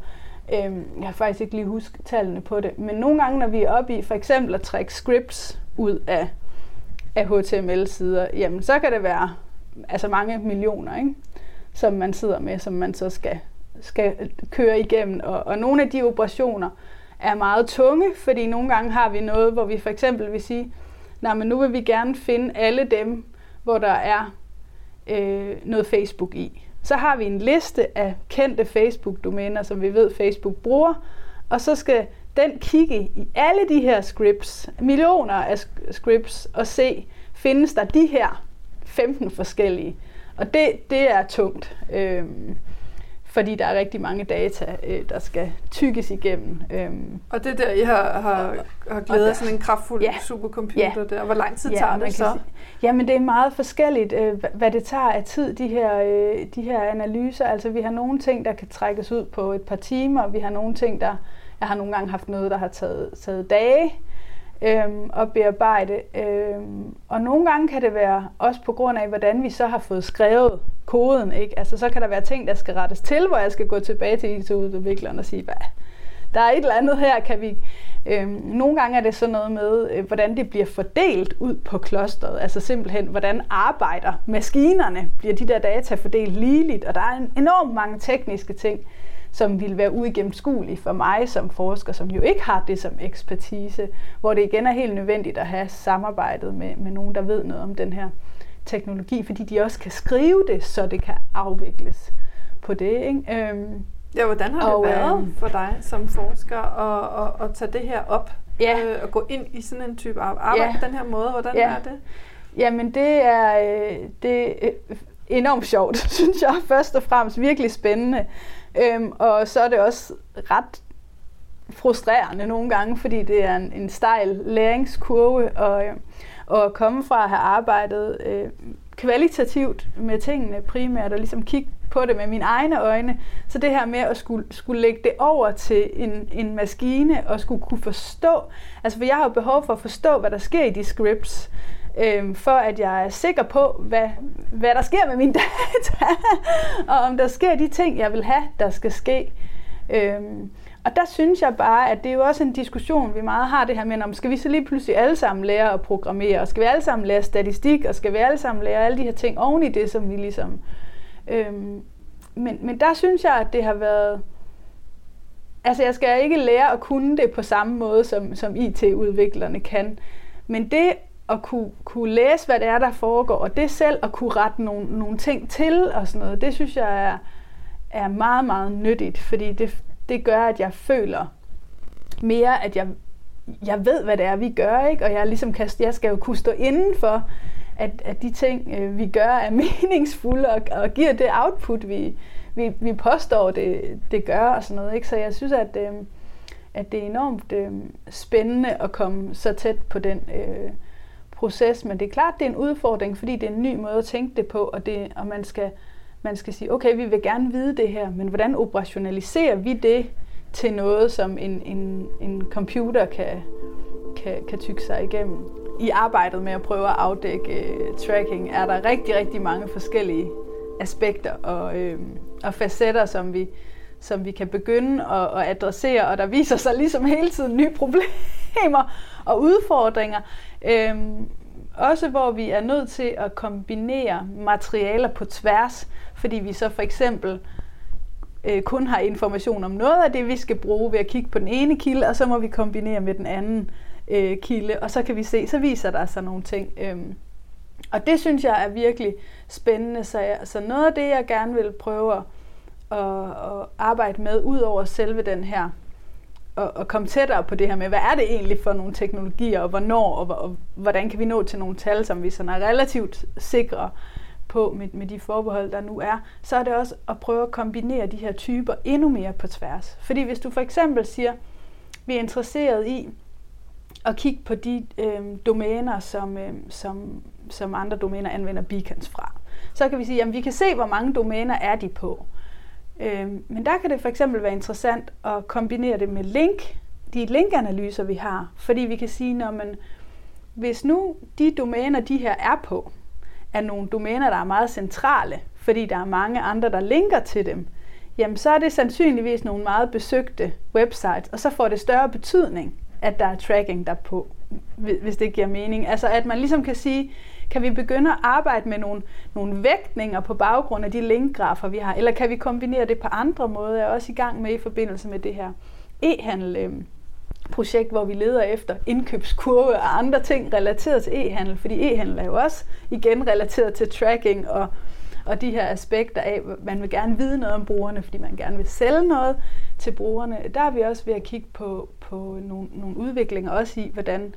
Øh, 0.54 0.76
jeg 1.00 1.06
har 1.06 1.12
faktisk 1.12 1.42
ikke 1.42 1.56
lige 1.56 1.66
husket 1.66 2.06
tallene 2.06 2.42
på 2.42 2.60
det, 2.60 2.80
men 2.80 2.96
nogle 2.96 3.24
gange, 3.24 3.40
når 3.40 3.48
vi 3.48 3.64
er 3.64 3.72
oppe 3.72 3.98
i 3.98 4.02
for 4.02 4.16
eksempel 4.16 4.56
at 4.56 4.62
trække 4.62 4.94
scripts 4.94 5.60
ud 5.78 6.04
af, 6.08 6.28
af 7.16 7.28
HTML-sider, 7.28 8.28
jamen 8.34 8.62
så 8.62 8.80
kan 8.80 8.92
det 8.92 9.04
være 9.04 9.36
altså 9.90 10.08
mange 10.08 10.38
millioner, 10.38 10.98
ikke? 10.98 11.16
som 11.74 11.94
man 11.94 12.14
sidder 12.14 12.40
med, 12.40 12.60
som 12.60 12.74
man 12.74 12.94
så 12.94 13.10
skal 13.10 13.40
skal 13.82 14.32
køre 14.50 14.80
igennem. 14.80 15.20
Og, 15.24 15.48
og 15.48 15.58
nogle 15.58 15.82
af 15.82 15.90
de 15.90 16.04
operationer 16.04 16.70
er 17.20 17.36
meget 17.36 17.68
tunge, 17.68 18.06
fordi 18.16 18.48
nogle 18.48 18.70
gange 18.70 18.92
har 18.92 19.10
vi 19.10 19.20
noget, 19.20 19.54
hvor 19.54 19.66
vi 19.66 19.78
for 19.78 19.90
eksempel 19.90 20.32
vil 20.32 20.42
sige, 20.42 20.74
nej, 21.22 21.34
men 21.34 21.48
nu 21.48 21.60
vil 21.60 21.74
vi 21.74 21.82
gerne 21.82 22.16
finde 22.16 22.58
alle 22.58 22.84
dem, 22.84 23.26
hvor 23.64 23.78
der 23.78 23.92
er 23.92 24.36
øh, 25.08 25.56
noget 25.64 25.88
Facebook 25.88 26.36
i. 26.36 26.64
Så 26.84 26.96
har 26.96 27.18
vi 27.18 27.26
en 27.26 27.40
liste 27.40 27.98
af 27.98 28.16
kendte 28.30 28.66
Facebook-domæner, 28.66 29.64
som 29.64 29.82
vi 29.82 29.94
ved, 29.94 30.14
Facebook 30.14 30.56
bruger, 30.56 30.94
og 31.50 31.62
så 31.62 31.76
skal 31.76 32.08
den 32.38 32.60
kigge 32.60 33.02
i 33.02 33.28
alle 33.36 33.62
de 33.70 33.82
her 33.82 34.02
scripts, 34.02 34.70
millioner 34.80 35.34
af 35.34 35.60
scripts, 35.92 36.48
og 36.54 36.68
se, 36.68 37.06
findes 37.34 37.74
der 37.74 37.84
de 37.86 38.06
her 38.06 38.44
15 38.86 39.32
forskellige. 39.32 39.96
Og 40.38 40.54
det, 40.54 40.90
det 40.90 41.12
er 41.12 41.24
tungt. 41.28 41.78
Øhm, 41.94 42.58
fordi 43.38 43.56
der 43.56 43.66
er 43.66 43.80
rigtig 43.80 44.02
mange 44.02 44.24
data, 44.24 44.78
øh, 44.84 45.10
der 45.10 45.20
skal 45.20 45.52
tykkes 45.72 46.12
igennem. 46.12 46.62
Øhm. 46.72 47.20
Og 47.30 47.44
det 47.44 47.58
der, 47.58 47.72
I 47.72 47.82
har, 47.82 48.22
har, 48.22 48.56
har 48.92 49.00
glædet 49.02 49.38
sådan 49.38 49.54
en 49.54 49.60
kraftfuld 49.60 50.02
ja, 50.02 50.14
supercomputer 50.22 50.92
ja, 50.96 51.04
der. 51.16 51.24
Hvor 51.24 51.34
lang 51.34 51.58
tid 51.58 51.72
ja, 51.72 51.78
tager 51.78 51.98
det 51.98 52.14
så? 52.14 52.38
Jamen 52.82 53.08
det 53.08 53.16
er 53.16 53.20
meget 53.20 53.54
forskelligt, 53.54 54.14
øh, 54.14 54.44
hvad 54.54 54.72
det 54.72 54.84
tager 54.84 55.12
af 55.12 55.24
tid, 55.24 55.54
de 55.54 55.68
her, 55.68 56.00
øh, 56.00 56.46
de 56.56 56.62
her 56.62 56.82
analyser. 56.82 57.46
Altså 57.46 57.70
vi 57.70 57.82
har 57.82 57.92
nogle 57.92 58.20
ting, 58.20 58.46
der 58.46 58.54
kan 58.54 58.68
trækkes 58.68 59.12
ud 59.12 59.26
på 59.26 59.54
et 59.54 59.62
par 59.62 59.76
timer. 59.76 60.28
Vi 60.28 60.40
har 60.40 60.50
nogle 60.50 60.76
ting, 60.76 61.02
der... 61.02 61.16
Jeg 61.60 61.68
har 61.68 61.76
nogle 61.76 61.94
gange 61.94 62.10
haft 62.10 62.30
noget, 62.30 62.52
der 62.52 62.58
har 62.58 62.68
taget, 62.68 63.10
taget 63.22 63.50
dage 63.50 63.94
øhm, 64.62 65.10
at 65.14 65.34
bearbejde. 65.34 66.02
Øhm, 66.16 66.96
og 67.08 67.22
nogle 67.22 67.46
gange 67.46 67.68
kan 67.68 67.82
det 67.82 67.94
være 67.94 68.28
også 68.40 68.62
på 68.66 68.72
grund 68.72 68.98
af, 68.98 69.08
hvordan 69.08 69.44
vi 69.44 69.50
så 69.50 69.68
har 69.68 69.80
fået 69.80 70.04
skrevet 70.04 70.60
koden. 70.86 71.32
Ikke? 71.32 71.60
Altså, 71.60 71.78
så 71.78 71.90
kan 71.90 72.02
der 72.02 72.08
være 72.08 72.22
ting, 72.22 72.48
der 72.48 72.54
skal 72.54 72.74
rettes 72.74 73.00
til, 73.00 73.28
hvor 73.28 73.38
jeg 73.38 73.52
skal 73.52 73.68
gå 73.68 73.80
tilbage 73.80 74.18
til 74.18 74.40
IT-udvikleren 74.40 75.20
og 75.20 75.26
sige, 75.26 75.44
hvad, 75.44 75.54
der 76.34 76.40
er 76.40 76.52
et 76.52 76.58
eller 76.58 76.74
andet 76.74 76.98
her, 76.98 77.20
kan 77.20 77.42
vi... 77.42 77.58
Øhm, 78.06 78.42
nogle 78.46 78.82
gange 78.82 78.98
er 78.98 79.02
det 79.02 79.16
sådan 79.16 79.34
noget 79.34 79.52
med, 79.52 79.90
øh, 79.92 80.08
hvordan 80.08 80.38
det 80.38 80.50
bliver 80.50 80.66
fordelt 80.66 81.34
ud 81.40 81.56
på 81.56 81.78
klosteret. 81.78 82.40
Altså 82.42 82.60
simpelthen, 82.60 83.06
hvordan 83.06 83.42
arbejder 83.50 84.14
maskinerne? 84.26 85.10
Bliver 85.18 85.36
de 85.36 85.48
der 85.48 85.60
data 85.60 85.96
fordelt 85.96 86.34
ligeligt? 86.34 86.86
Og 86.86 86.96
der 86.96 87.02
er 87.02 87.18
en 87.18 87.32
enormt 87.38 87.74
mange 87.74 88.00
tekniske 88.00 88.54
ting, 88.54 88.80
som 89.32 89.60
ville 89.60 89.78
være 89.78 89.92
uigennemskuelige 89.92 90.78
for 90.78 90.94
mig 90.94 91.30
som 91.30 91.50
forsker, 91.50 91.94
som 91.94 92.08
jo 92.12 92.22
ikke 92.22 92.44
har 92.44 92.64
det 92.68 92.80
som 92.80 92.94
ekspertise, 93.02 93.88
hvor 94.22 94.34
det 94.34 94.44
igen 94.44 94.68
er 94.68 94.72
helt 94.72 94.96
nødvendigt 94.96 95.38
at 95.38 95.48
have 95.48 95.70
samarbejdet 95.70 96.54
med, 96.54 96.76
med 96.76 96.92
nogen, 96.92 97.16
der 97.16 97.22
ved 97.22 97.44
noget 97.44 97.64
om 97.64 97.76
den 97.76 97.94
her 97.94 98.10
teknologi, 98.66 99.24
fordi 99.24 99.44
de 99.44 99.62
også 99.62 99.80
kan 99.80 99.92
skrive 99.92 100.44
det, 100.48 100.64
så 100.64 100.88
det 100.88 101.02
kan 101.02 101.16
afvikles 101.34 102.14
på 102.62 102.74
det. 102.74 102.92
Ikke? 102.92 103.50
Øhm, 103.50 103.86
ja, 104.16 104.26
hvordan 104.26 104.54
har 104.54 104.70
og, 104.70 104.86
det 104.86 104.96
været 104.96 105.22
øh, 105.22 105.28
for 105.38 105.48
dig 105.48 105.78
som 105.82 106.08
forsker 106.08 106.60
at, 106.60 107.26
at, 107.28 107.50
at 107.50 107.56
tage 107.56 107.72
det 107.72 107.82
her 107.82 108.02
op 108.08 108.32
ja. 108.60 108.80
øh, 108.86 109.04
og 109.04 109.12
gå 109.12 109.26
ind 109.30 109.46
i 109.54 109.62
sådan 109.62 109.90
en 109.90 109.96
type 109.96 110.22
arbejde 110.22 110.64
ja. 110.64 110.76
på 110.80 110.86
den 110.86 110.96
her 110.96 111.04
måde? 111.04 111.30
Hvordan 111.32 111.56
ja. 111.56 111.70
er 111.70 111.80
det? 111.80 112.00
Jamen 112.58 112.92
det 112.92 113.26
er, 113.26 113.60
øh, 113.60 113.98
det 114.22 114.66
er 114.68 114.72
enormt 115.28 115.66
sjovt, 115.66 115.98
synes 116.18 116.42
jeg. 116.42 116.56
Først 116.68 116.96
og 116.96 117.04
fremmest 117.04 117.42
virkelig 117.42 117.72
spændende. 117.72 118.26
Øhm, 118.82 119.12
og 119.20 119.48
så 119.48 119.60
er 119.60 119.70
det 119.70 119.80
også 119.80 120.14
ret 120.52 120.82
frustrerende 121.70 122.48
nogle 122.48 122.70
gange, 122.70 122.98
fordi 122.98 123.24
det 123.24 123.44
er 123.44 123.56
en, 123.56 123.74
en 123.74 123.90
stejl 123.90 124.42
læringskurve, 124.46 125.58
og, 125.58 125.86
øh, 125.86 125.94
og 126.46 126.66
at 126.66 126.74
komme 126.74 127.04
fra 127.04 127.24
at 127.24 127.30
have 127.30 127.40
arbejdet 127.40 128.18
øh, 128.26 128.50
kvalitativt 128.96 129.88
med 129.98 130.22
tingene 130.22 130.62
primært, 130.62 131.14
og 131.14 131.18
ligesom 131.18 131.44
kigge 131.44 131.70
på 131.92 132.06
det 132.06 132.16
med 132.16 132.28
mine 132.28 132.46
egne 132.46 132.82
øjne, 132.82 133.20
så 133.48 133.58
det 133.58 133.70
her 133.70 133.86
med 133.86 134.00
at 134.00 134.18
skulle, 134.18 134.46
skulle 134.52 134.82
lægge 134.82 135.00
det 135.04 135.12
over 135.20 135.52
til 135.52 135.90
en, 135.94 136.30
en 136.32 136.56
maskine, 136.56 137.24
og 137.28 137.40
skulle 137.40 137.62
kunne 137.62 137.82
forstå, 137.82 138.42
altså 138.84 139.00
for 139.00 139.06
jeg 139.06 139.16
har 139.16 139.24
jo 139.24 139.30
behov 139.30 139.66
for 139.66 139.74
at 139.74 139.80
forstå, 139.80 140.18
hvad 140.18 140.32
der 140.32 140.38
sker 140.38 140.64
i 140.64 140.70
de 140.70 140.84
scripts, 140.84 141.50
øh, 141.98 142.36
for 142.36 142.52
at 142.52 142.80
jeg 142.80 143.06
er 143.06 143.10
sikker 143.10 143.44
på, 143.44 143.76
hvad, 143.80 144.10
hvad 144.52 144.76
der 144.76 144.82
sker 144.82 145.08
med 145.08 145.16
mine 145.16 145.34
data, 145.44 146.06
og 146.88 146.98
om 146.98 147.18
der 147.18 147.28
sker 147.28 147.56
de 147.56 147.68
ting, 147.68 147.98
jeg 147.98 148.14
vil 148.14 148.24
have, 148.24 148.44
der 148.60 148.70
skal 148.70 148.92
ske. 148.92 149.32
Øh, 149.90 150.22
og 150.88 150.96
der 150.96 151.06
synes 151.06 151.42
jeg 151.42 151.56
bare, 151.58 151.92
at 151.92 152.04
det 152.04 152.10
er 152.10 152.14
jo 152.14 152.24
også 152.24 152.44
en 152.44 152.54
diskussion, 152.54 153.16
vi 153.16 153.22
meget 153.22 153.48
har 153.48 153.66
det 153.66 153.76
her 153.76 153.86
med, 153.86 154.02
om 154.02 154.14
skal 154.14 154.30
vi 154.30 154.38
så 154.38 154.50
lige 154.50 154.66
pludselig 154.66 154.98
alle 154.98 155.16
sammen 155.16 155.46
lære 155.46 155.74
at 155.74 155.82
programmere, 155.82 156.42
og 156.42 156.48
skal 156.48 156.62
vi 156.62 156.68
alle 156.68 156.82
sammen 156.82 157.08
lære 157.08 157.24
statistik, 157.24 157.86
og 157.86 157.96
skal 157.96 158.14
vi 158.14 158.18
alle 158.18 158.38
sammen 158.38 158.64
lære 158.64 158.86
alle 158.86 158.98
de 158.98 159.04
her 159.04 159.12
ting 159.12 159.40
oven 159.40 159.64
i 159.64 159.70
det, 159.70 159.90
som 159.90 160.10
vi 160.10 160.16
ligesom... 160.16 160.60
Øhm, 161.28 161.82
men, 162.36 162.60
men 162.62 162.80
der 162.80 162.94
synes 162.94 163.24
jeg, 163.24 163.34
at 163.34 163.54
det 163.54 163.64
har 163.64 163.74
været... 163.74 164.22
Altså 165.64 165.84
jeg 165.84 165.96
skal 165.96 166.24
ikke 166.24 166.38
lære 166.38 166.72
at 166.72 166.80
kunne 166.80 167.18
det 167.18 167.32
på 167.32 167.42
samme 167.42 167.76
måde, 167.76 168.04
som, 168.04 168.36
som 168.36 168.56
IT-udviklerne 168.56 169.60
kan. 169.60 170.00
Men 170.48 170.72
det 170.72 170.94
at 171.30 171.42
kunne, 171.42 171.72
kunne 171.84 172.12
læse, 172.14 172.46
hvad 172.46 172.60
det 172.60 172.68
er, 172.68 172.80
der 172.80 172.92
foregår, 172.92 173.36
og 173.36 173.58
det 173.58 173.72
selv 173.72 174.00
at 174.04 174.12
kunne 174.12 174.30
rette 174.30 174.62
nogle, 174.62 175.00
nogle 175.00 175.18
ting 175.18 175.50
til 175.50 175.92
og 175.94 176.08
sådan 176.08 176.26
noget, 176.26 176.42
det 176.42 176.54
synes 176.54 176.76
jeg 176.76 177.06
er, 177.06 177.18
er 177.92 178.08
meget, 178.08 178.46
meget 178.46 178.72
nyttigt, 178.72 179.18
fordi 179.18 179.54
det, 179.54 179.84
det 180.10 180.24
gør, 180.24 180.42
at 180.42 180.60
jeg 180.60 180.74
føler 180.74 181.26
mere, 182.22 182.64
at 182.66 182.76
jeg, 182.76 182.88
jeg 183.66 183.86
ved, 183.86 184.04
hvad 184.04 184.18
det 184.18 184.26
er, 184.26 184.36
vi 184.36 184.50
gør, 184.50 184.88
ikke? 184.88 185.06
og 185.06 185.12
jeg, 185.12 185.28
ligesom 185.28 185.54
kan, 185.54 185.70
jeg 185.80 185.94
skal 185.94 186.10
jo 186.10 186.16
kunne 186.16 186.38
stå 186.38 186.52
inden 186.52 186.96
for, 187.00 187.30
at, 187.78 187.92
at 188.06 188.22
de 188.22 188.32
ting, 188.32 188.74
øh, 188.78 188.98
vi 188.98 189.08
gør, 189.08 189.30
er 189.30 189.52
meningsfulde 189.82 190.50
og, 190.50 190.62
og 190.72 190.94
giver 190.94 191.14
det 191.14 191.28
output, 191.32 191.88
vi, 191.88 192.18
vi, 192.56 192.74
vi 192.80 192.94
påstår, 192.94 193.52
det, 193.52 194.00
det 194.12 194.26
gør 194.26 194.48
og 194.48 194.64
sådan 194.64 194.76
noget. 194.76 194.96
Ikke? 194.96 195.08
Så 195.08 195.16
jeg 195.16 195.34
synes, 195.34 195.54
at, 195.54 195.78
øh, 195.80 195.94
at 196.74 196.92
det 196.92 197.04
er 197.04 197.08
enormt 197.08 197.52
øh, 197.52 197.72
spændende 198.10 198.70
at 198.70 198.92
komme 198.92 199.36
så 199.36 199.54
tæt 199.54 199.80
på 199.90 200.00
den 200.00 200.22
øh, 200.36 200.72
proces. 201.38 201.86
Men 201.86 202.00
det 202.00 202.06
er 202.08 202.10
klart, 202.10 202.34
det 202.40 202.46
er 202.46 202.50
en 202.50 202.56
udfordring, 202.56 203.18
fordi 203.18 203.36
det 203.36 203.50
er 203.50 203.54
en 203.54 203.62
ny 203.62 203.76
måde 203.76 203.94
at 203.94 204.06
tænke 204.06 204.36
det 204.36 204.48
på, 204.48 204.60
og, 204.60 204.86
det, 204.86 205.12
og 205.16 205.28
man, 205.28 205.44
skal, 205.44 205.72
man 206.22 206.36
skal 206.36 206.54
sige, 206.54 206.74
okay, 206.74 206.96
vi 206.96 207.06
vil 207.06 207.22
gerne 207.22 207.52
vide 207.52 207.78
det 207.78 207.90
her, 207.90 208.12
men 208.12 208.28
hvordan 208.28 208.56
operationaliserer 208.56 209.56
vi 209.56 209.74
det 209.74 210.06
til 210.54 210.74
noget, 210.74 211.12
som 211.12 211.38
en, 211.38 211.62
en, 211.66 212.08
en 212.22 212.44
computer 212.52 213.06
kan, 213.06 213.44
kan, 214.24 214.44
kan 214.50 214.60
tykke 214.60 214.82
sig 214.82 215.04
igennem? 215.04 215.38
I 215.80 215.90
arbejdet 215.90 216.42
med 216.42 216.52
at 216.52 216.62
prøve 216.62 216.88
at 216.88 216.96
afdække 216.98 217.78
uh, 217.90 217.98
tracking, 217.98 218.50
er 218.50 218.66
der 218.66 218.86
rigtig, 218.86 219.16
rigtig 219.16 219.42
mange 219.42 219.68
forskellige 219.68 220.30
aspekter 220.80 221.34
og, 221.44 221.78
øh, 221.78 222.00
og 222.44 222.54
facetter, 222.54 223.06
som 223.06 223.34
vi, 223.34 223.50
som 224.00 224.26
vi 224.26 224.32
kan 224.32 224.48
begynde 224.48 225.06
at, 225.06 225.42
at 225.42 225.50
adressere, 225.50 226.08
og 226.08 226.18
der 226.18 226.26
viser 226.26 226.56
sig 226.56 226.74
ligesom 226.78 227.06
hele 227.06 227.30
tiden 227.30 227.58
nye 227.58 227.70
problemer 227.70 228.92
og 229.26 229.42
udfordringer. 229.42 230.22
Øhm, 230.66 231.30
også 231.78 232.10
hvor 232.10 232.32
vi 232.32 232.50
er 232.50 232.62
nødt 232.62 232.90
til 232.90 233.16
at 233.18 233.36
kombinere 233.36 234.28
materialer 234.38 235.08
på 235.10 235.26
tværs, 235.26 235.88
fordi 236.16 236.36
vi 236.36 236.54
så 236.54 236.70
for 236.70 236.82
eksempel 236.82 237.40
øh, 238.44 238.62
kun 238.62 238.88
har 238.88 239.00
information 239.00 239.64
om 239.64 239.72
noget 239.72 240.04
af 240.04 240.12
det, 240.12 240.28
vi 240.28 240.38
skal 240.38 240.56
bruge 240.56 240.92
ved 240.92 241.00
at 241.00 241.08
kigge 241.08 241.30
på 241.30 241.40
den 241.40 241.48
ene 241.48 241.80
kilde, 241.80 242.08
og 242.08 242.16
så 242.16 242.26
må 242.26 242.40
vi 242.40 242.48
kombinere 242.48 243.00
med 243.00 243.14
den 243.14 243.26
anden 243.26 243.70
øh, 244.08 244.38
kilde, 244.38 244.80
og 244.82 244.92
så 244.92 245.04
kan 245.04 245.16
vi 245.16 245.24
se, 245.24 245.48
så 245.48 245.60
viser 245.60 245.92
der 245.92 246.06
sig 246.06 246.24
nogle 246.24 246.42
ting. 246.42 246.74
Øhm, 246.78 247.16
og 247.92 248.08
det 248.08 248.20
synes 248.20 248.44
jeg 248.44 248.66
er 248.66 248.70
virkelig 248.70 249.16
spændende, 249.48 250.04
så, 250.04 250.20
jeg, 250.20 250.40
så 250.44 250.60
noget 250.60 250.86
af 250.88 250.94
det, 250.94 251.10
jeg 251.10 251.26
gerne 251.28 251.54
vil 251.54 251.72
prøve 251.72 252.14
at, 252.14 252.22
at, 252.92 253.26
at 253.26 253.66
arbejde 253.78 254.22
med, 254.22 254.44
ud 254.44 254.60
over 254.60 254.84
selve 254.84 255.22
den 255.22 255.44
her 255.44 255.70
at, 256.58 256.72
at 256.76 256.88
komme 256.88 257.08
tættere 257.08 257.44
på 257.44 257.56
det 257.56 257.68
her 257.68 257.76
med, 257.76 257.88
hvad 257.88 258.00
er 258.12 258.16
det 258.16 258.24
egentlig 258.34 258.60
for 258.64 258.74
nogle 258.74 258.94
teknologier, 258.94 259.60
og 259.60 259.70
hvornår, 259.70 260.16
og, 260.16 260.42
og 260.42 260.58
hvordan 260.76 261.10
kan 261.10 261.20
vi 261.20 261.26
nå 261.26 261.44
til 261.44 261.60
nogle 261.60 261.76
tal, 261.76 262.06
som 262.06 262.24
vi 262.24 262.30
sådan 262.30 262.50
er 262.50 262.68
relativt 262.68 263.26
sikre 263.38 263.90
på 264.48 264.76
med, 264.78 264.88
med 264.94 265.08
de 265.08 265.20
forbehold, 265.20 265.72
der 265.72 265.82
nu 265.82 266.00
er, 266.00 266.20
så 266.42 266.56
er 266.56 266.64
det 266.64 266.76
også 266.76 266.96
at 267.08 267.20
prøve 267.20 267.44
at 267.44 267.52
kombinere 267.52 268.06
de 268.06 268.18
her 268.18 268.32
typer 268.32 268.74
endnu 268.84 269.10
mere 269.10 269.34
på 269.34 269.48
tværs. 269.48 269.98
Fordi 270.02 270.22
hvis 270.22 270.40
du 270.40 270.50
for 270.50 270.62
eksempel 270.62 271.06
siger, 271.06 271.34
vi 272.06 272.16
er 272.16 272.20
interesseret 272.20 272.88
i 272.88 273.10
at 274.06 274.16
kigge 274.16 274.44
på 274.46 274.56
de 274.56 274.88
øh, 274.98 275.22
domæner, 275.46 276.00
som, 276.00 276.38
øh, 276.38 276.54
som, 276.70 277.24
som 277.50 277.76
andre 277.76 277.98
domæner 277.98 278.30
anvender 278.30 278.62
beacons 278.62 279.10
fra, 279.10 279.32
så 279.74 279.90
kan 279.90 280.00
vi 280.00 280.06
sige, 280.06 280.22
at 280.22 280.34
vi 280.34 280.42
kan 280.42 280.52
se, 280.52 280.76
hvor 280.76 280.86
mange 280.86 281.14
domæner 281.14 281.56
er 281.56 281.76
de 281.76 281.90
på. 281.90 282.26
Øh, 283.00 283.28
men 283.48 283.66
der 283.66 283.78
kan 283.82 283.90
det 283.90 284.02
for 284.02 284.10
eksempel 284.10 284.44
være 284.44 284.52
interessant 284.52 285.14
at 285.26 285.48
kombinere 285.48 285.98
det 285.98 286.10
med 286.10 286.24
link, 286.24 286.78
de 287.14 287.26
linkanalyser, 287.26 288.04
vi 288.04 288.14
har. 288.14 288.52
Fordi 288.56 288.82
vi 288.82 288.96
kan 288.96 289.08
sige, 289.08 289.34
når 289.34 289.52
man, 289.52 289.76
hvis 290.54 290.86
nu 290.86 291.16
de 291.38 291.52
domæner, 291.58 292.00
de 292.00 292.18
her 292.18 292.36
er 292.40 292.60
på, 292.64 292.92
er 293.54 293.62
nogle 293.62 293.88
domæner, 293.88 294.30
der 294.30 294.38
er 294.38 294.44
meget 294.44 294.70
centrale, 294.70 295.40
fordi 295.56 295.86
der 295.86 295.98
er 295.98 296.06
mange 296.06 296.42
andre, 296.42 296.70
der 296.70 296.80
linker 296.80 297.20
til 297.20 297.46
dem, 297.46 297.68
jamen 298.18 298.38
så 298.38 298.50
er 298.50 298.58
det 298.58 298.74
sandsynligvis 298.74 299.44
nogle 299.44 299.64
meget 299.64 299.92
besøgte 299.92 300.54
websites, 300.76 301.30
og 301.32 301.40
så 301.40 301.50
får 301.50 301.68
det 301.68 301.80
større 301.80 302.10
betydning, 302.10 302.74
at 303.02 303.20
der 303.20 303.26
er 303.26 303.36
tracking 303.36 303.88
der 303.88 303.94
på, 303.94 304.28
hvis 305.02 305.18
det 305.18 305.34
giver 305.34 305.48
mening. 305.48 305.88
Altså 305.88 306.08
at 306.08 306.26
man 306.26 306.38
ligesom 306.38 306.64
kan 306.64 306.76
sige, 306.76 307.12
kan 307.52 307.62
vi 307.62 307.70
begynde 307.70 308.12
at 308.12 308.18
arbejde 308.24 308.70
med 308.70 308.78
nogle, 308.78 309.02
nogle 309.36 309.64
vægtninger 309.64 310.20
på 310.20 310.34
baggrund 310.34 310.86
af 310.86 310.92
de 310.92 311.02
linkgrafer, 311.02 311.68
vi 311.68 311.78
har? 311.78 311.94
Eller 311.94 312.12
kan 312.12 312.30
vi 312.30 312.36
kombinere 312.36 312.86
det 312.86 313.00
på 313.00 313.08
andre 313.08 313.48
måder? 313.48 313.74
Jeg 313.74 313.84
er 313.84 313.88
også 313.88 314.12
i 314.12 314.16
gang 314.16 314.42
med 314.42 314.54
i 314.54 314.58
forbindelse 314.58 315.08
med 315.08 315.20
det 315.20 315.36
her 315.36 315.52
e-handel 316.04 316.56
øh, 316.56 316.72
projekt, 317.52 317.92
hvor 317.92 318.06
vi 318.06 318.14
leder 318.14 318.42
efter 318.42 318.76
indkøbskurve 318.86 319.76
og 319.76 319.98
andre 319.98 320.24
ting 320.24 320.54
relateret 320.54 321.04
til 321.04 321.14
e-handel, 321.14 321.58
fordi 321.58 321.94
e-handel 321.94 322.20
er 322.20 322.26
jo 322.26 322.36
også 322.36 322.66
igen 322.92 323.28
relateret 323.28 323.74
til 323.74 323.90
tracking 323.90 324.50
og, 324.50 324.68
og 325.26 325.42
de 325.42 325.52
her 325.52 325.68
aspekter 325.68 326.22
af, 326.22 326.42
man 326.64 326.82
vil 326.82 326.90
gerne 326.90 327.18
vide 327.18 327.38
noget 327.38 327.56
om 327.56 327.66
brugerne, 327.66 328.02
fordi 328.02 328.18
man 328.18 328.36
gerne 328.36 328.58
vil 328.58 328.68
sælge 328.68 329.08
noget 329.08 329.36
til 329.78 329.92
brugerne. 329.92 330.38
Der 330.54 330.62
er 330.62 330.72
vi 330.72 330.82
også 330.82 331.06
ved 331.06 331.14
at 331.14 331.24
kigge 331.24 331.48
på, 331.54 331.90
på 332.00 332.40
nogle, 332.42 332.68
nogle 332.74 332.98
udviklinger, 332.98 333.52
også 333.52 333.80
i, 333.80 333.92
hvordan 333.94 334.36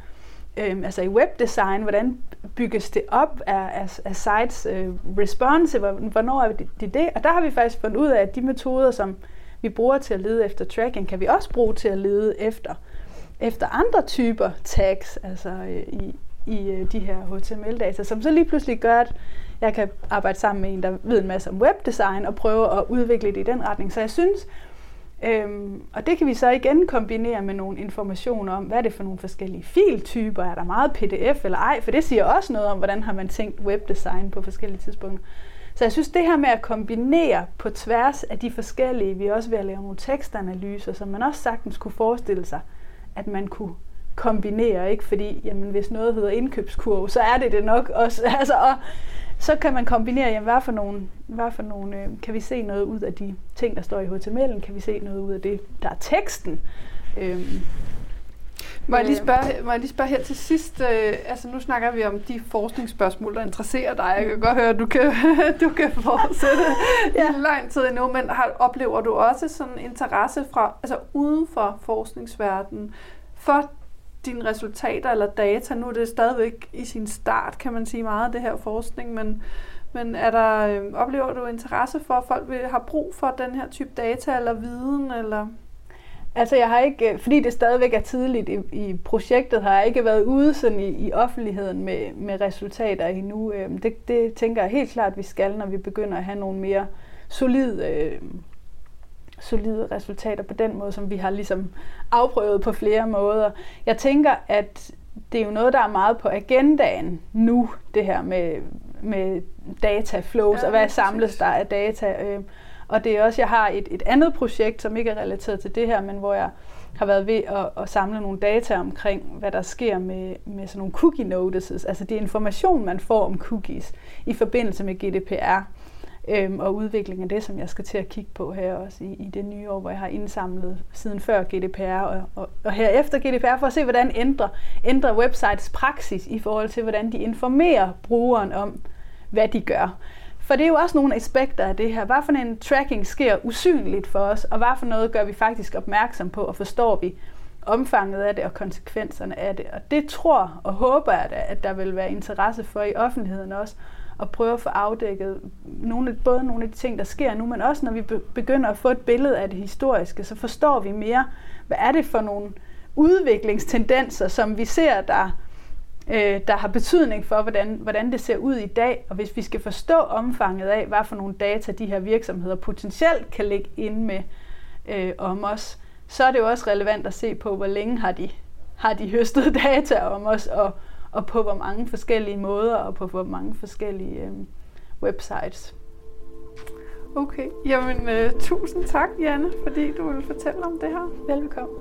øh, 0.56 0.76
altså 0.84 1.02
i 1.02 1.08
webdesign, 1.08 1.82
hvordan 1.82 2.18
bygges 2.54 2.90
det 2.90 3.02
op 3.08 3.40
af, 3.46 3.70
af, 3.74 4.00
af 4.04 4.16
sites 4.16 4.66
øh, 4.70 4.88
response, 5.18 5.78
hvornår 5.78 6.42
er 6.42 6.52
det 6.52 6.94
det? 6.94 7.10
Og 7.14 7.24
der 7.24 7.32
har 7.32 7.40
vi 7.40 7.50
faktisk 7.50 7.80
fundet 7.80 7.96
ud 7.96 8.08
af, 8.08 8.22
at 8.22 8.34
de 8.34 8.40
metoder, 8.40 8.90
som 8.90 9.16
vi 9.62 9.68
bruger 9.68 9.98
til 9.98 10.14
at 10.14 10.20
lede 10.20 10.44
efter 10.44 10.64
tracking, 10.64 11.08
kan 11.08 11.20
vi 11.20 11.26
også 11.26 11.50
bruge 11.50 11.74
til 11.74 11.88
at 11.88 11.98
lede 11.98 12.40
efter, 12.40 12.74
efter 13.40 13.66
andre 13.66 14.02
typer 14.06 14.50
tags, 14.64 15.16
altså 15.16 15.48
øh, 15.48 15.82
i, 15.82 16.16
i 16.46 16.70
øh, 16.70 16.92
de 16.92 16.98
her 16.98 17.16
HTML-data, 17.16 18.02
som 18.02 18.22
så 18.22 18.30
lige 18.30 18.44
pludselig 18.44 18.80
gør, 18.80 19.00
at 19.00 19.12
jeg 19.60 19.74
kan 19.74 19.90
arbejde 20.10 20.38
sammen 20.38 20.62
med 20.62 20.72
en, 20.72 20.82
der 20.82 20.96
ved 21.02 21.20
en 21.20 21.28
masse 21.28 21.50
om 21.50 21.62
webdesign, 21.62 22.26
og 22.26 22.34
prøve 22.34 22.78
at 22.78 22.84
udvikle 22.88 23.28
det 23.28 23.40
i 23.40 23.42
den 23.42 23.68
retning. 23.68 23.92
Så 23.92 24.00
jeg 24.00 24.10
synes, 24.10 24.46
Øhm, 25.22 25.82
og 25.92 26.06
det 26.06 26.18
kan 26.18 26.26
vi 26.26 26.34
så 26.34 26.50
igen 26.50 26.86
kombinere 26.86 27.42
med 27.42 27.54
nogle 27.54 27.78
informationer 27.78 28.52
om, 28.52 28.64
hvad 28.64 28.78
er 28.78 28.82
det 28.82 28.92
for 28.92 29.04
nogle 29.04 29.18
forskellige 29.18 29.62
filtyper, 29.62 30.44
er 30.44 30.54
der 30.54 30.64
meget 30.64 30.92
pdf 30.92 31.44
eller 31.44 31.58
ej, 31.58 31.80
for 31.80 31.90
det 31.90 32.04
siger 32.04 32.24
også 32.24 32.52
noget 32.52 32.68
om, 32.68 32.78
hvordan 32.78 33.02
har 33.02 33.12
man 33.12 33.28
tænkt 33.28 33.60
webdesign 33.60 34.30
på 34.30 34.42
forskellige 34.42 34.80
tidspunkter. 34.80 35.24
Så 35.74 35.84
jeg 35.84 35.92
synes, 35.92 36.08
det 36.08 36.22
her 36.22 36.36
med 36.36 36.48
at 36.48 36.62
kombinere 36.62 37.46
på 37.58 37.70
tværs 37.70 38.22
af 38.22 38.38
de 38.38 38.50
forskellige, 38.50 39.14
vi 39.14 39.26
er 39.26 39.34
også 39.34 39.50
ved 39.50 39.58
at 39.58 39.64
lave 39.64 39.82
nogle 39.82 39.96
tekstanalyser, 39.96 40.92
som 40.92 41.08
man 41.08 41.22
også 41.22 41.42
sagtens 41.42 41.78
kunne 41.78 41.92
forestille 41.92 42.44
sig, 42.44 42.60
at 43.16 43.26
man 43.26 43.48
kunne 43.48 43.74
kombinere, 44.14 44.90
ikke? 44.90 45.04
Fordi 45.04 45.40
jamen, 45.44 45.70
hvis 45.70 45.90
noget 45.90 46.14
hedder 46.14 46.28
indkøbskurve, 46.28 47.10
så 47.10 47.20
er 47.20 47.38
det 47.38 47.52
det 47.52 47.64
nok 47.64 47.88
også. 47.88 48.22
Altså, 48.38 48.54
og 48.54 48.74
så 49.40 49.56
kan 49.56 49.74
man 49.74 49.84
kombinere, 49.84 50.28
jamen, 50.28 50.42
hvad 50.42 50.60
for 50.60 50.72
nogle, 50.72 51.08
hvad 51.26 51.50
for 51.50 51.62
nogle 51.62 51.96
øh, 51.96 52.08
kan 52.22 52.34
vi 52.34 52.40
se 52.40 52.62
noget 52.62 52.82
ud 52.82 53.00
af 53.00 53.14
de 53.14 53.34
ting, 53.54 53.76
der 53.76 53.82
står 53.82 54.00
i 54.00 54.06
HTML'en? 54.06 54.60
Kan 54.60 54.74
vi 54.74 54.80
se 54.80 54.98
noget 54.98 55.20
ud 55.20 55.32
af 55.32 55.40
det, 55.40 55.60
der 55.82 55.88
er 55.88 55.96
teksten? 56.00 56.60
Øhm, 57.16 57.60
må 58.86 58.96
jeg, 58.96 59.06
lige 59.06 59.16
spørge, 59.16 59.62
må 59.62 59.70
jeg 59.70 59.80
lige 59.80 59.90
spørge 59.90 60.10
her 60.10 60.22
til 60.22 60.36
sidst, 60.36 60.80
øh, 60.80 61.14
altså 61.26 61.48
nu 61.48 61.60
snakker 61.60 61.90
vi 61.90 62.04
om 62.04 62.20
de 62.20 62.40
forskningsspørgsmål, 62.48 63.34
der 63.34 63.40
interesserer 63.40 63.94
dig. 63.94 64.14
Jeg 64.18 64.26
kan 64.26 64.40
godt 64.40 64.54
høre, 64.54 64.68
at 64.68 64.78
du 64.78 64.86
kan, 64.86 65.12
du 65.60 65.68
kan 65.68 65.92
fortsætte 65.92 66.64
ja. 67.20 67.30
i 67.30 67.40
lang 67.40 67.70
tid 67.70 67.88
endnu, 67.88 68.12
men 68.12 68.30
har, 68.30 68.52
oplever 68.58 69.00
du 69.00 69.12
også 69.12 69.48
sådan 69.48 69.78
interesse 69.78 70.44
fra, 70.52 70.74
altså 70.82 70.98
uden 71.12 71.46
for 71.54 71.78
forskningsverdenen 71.82 72.94
for 73.34 73.70
dine 74.26 74.44
resultater 74.44 75.10
eller 75.10 75.26
data. 75.26 75.74
Nu 75.74 75.88
er 75.88 75.92
det 75.92 76.08
stadigvæk 76.08 76.68
i 76.72 76.84
sin 76.84 77.06
start, 77.06 77.58
kan 77.58 77.72
man 77.72 77.86
sige 77.86 78.02
meget 78.02 78.26
af 78.26 78.32
det 78.32 78.40
her 78.40 78.56
forskning, 78.56 79.14
men, 79.14 79.42
men 79.92 80.14
er 80.14 80.30
der, 80.30 80.58
øh, 80.58 80.92
oplever 80.94 81.32
du 81.32 81.46
interesse 81.46 82.00
for, 82.00 82.14
at 82.14 82.24
folk 82.28 82.48
vil 82.48 82.58
har 82.70 82.84
brug 82.86 83.14
for 83.14 83.34
den 83.38 83.54
her 83.54 83.68
type 83.68 83.90
data 83.96 84.36
eller 84.36 84.52
viden? 84.52 85.10
Eller? 85.10 85.46
Altså 86.34 86.56
jeg 86.56 86.68
har 86.68 86.78
ikke, 86.78 87.12
øh, 87.12 87.18
fordi 87.18 87.40
det 87.40 87.52
stadigvæk 87.52 87.94
er 87.94 88.00
tidligt 88.00 88.48
i, 88.48 88.58
i 88.72 88.96
projektet, 89.04 89.62
har 89.62 89.78
jeg 89.78 89.86
ikke 89.86 90.04
været 90.04 90.24
ude 90.24 90.54
sådan 90.54 90.80
i, 90.80 91.06
i 91.06 91.12
offentligheden 91.12 91.84
med, 91.84 92.12
med 92.14 92.40
resultater 92.40 93.06
endnu. 93.06 93.52
Øhm, 93.52 93.78
det, 93.78 94.08
det 94.08 94.34
tænker 94.34 94.62
jeg 94.62 94.70
helt 94.70 94.90
klart, 94.90 95.12
at 95.12 95.18
vi 95.18 95.22
skal, 95.22 95.56
når 95.56 95.66
vi 95.66 95.76
begynder 95.76 96.16
at 96.16 96.24
have 96.24 96.38
nogle 96.38 96.58
mere 96.58 96.86
solide 97.28 97.88
øh, 97.88 98.20
solide 99.40 99.88
resultater 99.92 100.42
på 100.42 100.54
den 100.54 100.78
måde, 100.78 100.92
som 100.92 101.10
vi 101.10 101.16
har 101.16 101.30
ligesom 101.30 101.70
afprøvet 102.10 102.60
på 102.60 102.72
flere 102.72 103.06
måder. 103.06 103.50
Jeg 103.86 103.96
tænker, 103.96 104.34
at 104.48 104.90
det 105.32 105.40
er 105.40 105.44
jo 105.44 105.50
noget, 105.50 105.72
der 105.72 105.80
er 105.80 105.88
meget 105.88 106.18
på 106.18 106.28
agendaen 106.28 107.20
nu, 107.32 107.70
det 107.94 108.04
her 108.04 108.22
med, 108.22 108.56
med 109.02 109.42
data 109.82 110.20
flows, 110.20 110.60
ja, 110.60 110.64
og 110.64 110.70
hvad 110.70 110.88
samles 110.88 111.36
der 111.36 111.46
af 111.46 111.66
data. 111.66 112.24
Øh, 112.24 112.40
og 112.88 113.04
det 113.04 113.18
er 113.18 113.24
også, 113.24 113.42
jeg 113.42 113.48
har 113.48 113.68
et, 113.68 113.88
et 113.90 114.02
andet 114.06 114.34
projekt, 114.34 114.82
som 114.82 114.96
ikke 114.96 115.10
er 115.10 115.20
relateret 115.20 115.60
til 115.60 115.74
det 115.74 115.86
her, 115.86 116.00
men 116.00 116.16
hvor 116.16 116.34
jeg 116.34 116.50
har 116.96 117.06
været 117.06 117.26
ved 117.26 117.42
at, 117.46 117.82
at 117.82 117.88
samle 117.88 118.20
nogle 118.20 118.38
data 118.38 118.78
omkring, 118.78 119.22
hvad 119.22 119.52
der 119.52 119.62
sker 119.62 119.98
med, 119.98 120.36
med 120.44 120.66
sådan 120.66 120.78
nogle 120.78 120.92
cookie 120.92 121.24
notices, 121.24 121.84
altså 121.84 122.04
det 122.04 122.16
information, 122.16 122.84
man 122.84 123.00
får 123.00 123.24
om 123.24 123.38
cookies 123.38 123.92
i 124.26 124.34
forbindelse 124.34 124.84
med 124.84 124.94
GDPR 124.94 125.60
øhm, 126.28 126.60
og 126.60 126.74
udviklingen 126.74 127.22
af 127.22 127.28
det, 127.28 127.44
som 127.44 127.58
jeg 127.58 127.68
skal 127.68 127.84
til 127.84 127.98
at 127.98 128.08
kigge 128.08 128.30
på 128.34 128.52
her 128.52 128.74
også 128.74 129.04
i, 129.04 129.12
i 129.12 129.30
det 129.34 129.44
nye 129.44 129.70
år, 129.70 129.80
hvor 129.80 129.90
jeg 129.90 129.98
har 129.98 130.06
indsamlet 130.06 130.84
siden 130.92 131.20
før 131.20 131.42
GDPR 131.42 132.00
og, 132.02 132.22
og, 132.34 132.48
og 132.64 132.72
herefter 132.72 133.18
GDPR, 133.18 133.58
for 133.58 133.66
at 133.66 133.72
se, 133.72 133.84
hvordan 133.84 134.12
ændrer, 134.14 134.48
ændrer 134.84 135.16
websites 135.16 135.70
praksis 135.70 136.26
i 136.26 136.38
forhold 136.38 136.68
til, 136.68 136.82
hvordan 136.82 137.12
de 137.12 137.18
informerer 137.18 137.92
brugeren 138.02 138.52
om, 138.52 138.80
hvad 139.30 139.48
de 139.48 139.60
gør. 139.60 139.98
For 140.38 140.56
det 140.56 140.64
er 140.64 140.68
jo 140.68 140.74
også 140.74 140.98
nogle 140.98 141.14
aspekter 141.14 141.64
af 141.64 141.76
det 141.76 141.94
her. 141.94 142.04
Hvad 142.04 142.16
for 142.24 142.32
en 142.32 142.58
tracking 142.58 143.06
sker 143.06 143.36
usynligt 143.42 144.06
for 144.06 144.18
os, 144.18 144.44
og 144.44 144.58
hvad 144.58 144.78
for 144.78 144.86
noget 144.86 145.12
gør 145.12 145.24
vi 145.24 145.32
faktisk 145.32 145.74
opmærksom 145.74 146.30
på, 146.30 146.42
og 146.42 146.56
forstår 146.56 146.96
vi 146.96 147.14
omfanget 147.62 148.22
af 148.22 148.34
det 148.34 148.44
og 148.44 148.54
konsekvenserne 148.54 149.38
af 149.38 149.56
det. 149.56 149.66
Og 149.72 149.90
det 149.90 150.08
tror 150.08 150.60
og 150.64 150.72
håber 150.72 151.12
jeg, 151.12 151.28
at 151.32 151.64
der 151.64 151.72
vil 151.72 151.96
være 151.96 152.10
interesse 152.10 152.64
for 152.64 152.82
i 152.82 152.94
offentligheden 152.96 153.52
også, 153.52 153.76
og 154.20 154.30
prøve 154.30 154.52
at 154.52 154.60
få 154.60 154.68
afdækket 154.68 155.40
nogle, 155.64 156.12
både 156.24 156.44
nogle 156.44 156.64
af 156.64 156.70
de 156.70 156.76
ting, 156.76 156.98
der 156.98 157.04
sker 157.04 157.34
nu, 157.34 157.46
men 157.46 157.62
også 157.62 157.84
når 157.84 157.92
vi 157.92 158.02
begynder 158.34 158.70
at 158.70 158.78
få 158.78 158.88
et 158.88 158.98
billede 158.98 159.38
af 159.38 159.50
det 159.50 159.58
historiske, 159.58 160.24
så 160.24 160.34
forstår 160.34 160.80
vi 160.80 160.92
mere, 160.92 161.24
hvad 161.66 161.76
er 161.80 161.92
det 161.92 162.06
for 162.06 162.20
nogle 162.20 162.52
udviklingstendenser, 162.96 164.28
som 164.28 164.58
vi 164.58 164.64
ser, 164.64 165.00
der, 165.00 165.38
øh, 166.08 166.40
der 166.46 166.56
har 166.56 166.68
betydning 166.68 167.24
for, 167.24 167.42
hvordan, 167.42 167.78
hvordan 167.82 168.12
det 168.12 168.20
ser 168.20 168.36
ud 168.36 168.54
i 168.54 168.66
dag. 168.66 169.06
Og 169.08 169.16
hvis 169.16 169.36
vi 169.36 169.42
skal 169.42 169.60
forstå 169.62 169.94
omfanget 169.94 170.68
af, 170.68 170.86
hvad 170.86 171.04
for 171.04 171.16
nogle 171.16 171.34
data 171.34 171.72
de 171.72 171.86
her 171.86 171.98
virksomheder 171.98 172.56
potentielt 172.56 173.30
kan 173.30 173.44
ligge 173.44 173.70
inde 173.76 174.00
med 174.00 174.22
øh, 174.88 175.12
om 175.18 175.44
os, 175.44 175.78
så 176.08 176.24
er 176.24 176.32
det 176.32 176.38
jo 176.38 176.48
også 176.48 176.70
relevant 176.70 177.06
at 177.06 177.14
se 177.14 177.34
på, 177.34 177.56
hvor 177.56 177.66
længe 177.66 177.98
har 177.98 178.12
de, 178.12 178.30
har 178.76 178.92
de 178.92 179.08
høstet 179.08 179.54
data 179.64 180.00
om 180.00 180.26
os, 180.26 180.46
og, 180.46 180.74
og 181.12 181.26
på 181.26 181.42
hvor 181.42 181.54
mange 181.54 181.88
forskellige 181.88 182.36
måder, 182.36 182.76
og 182.76 182.94
på 182.94 183.06
hvor 183.06 183.22
mange 183.22 183.54
forskellige 183.54 184.22
øh, 184.24 184.32
websites. 185.02 185.74
Okay, 187.16 187.48
jamen 187.66 188.08
øh, 188.08 188.32
tusind 188.38 188.84
tak, 188.84 189.08
Janne, 189.20 189.52
fordi 189.66 189.92
du 189.92 190.06
ville 190.06 190.22
fortælle 190.22 190.64
om 190.64 190.78
det 190.80 190.88
her. 190.88 191.34
Velkommen. 191.36 191.76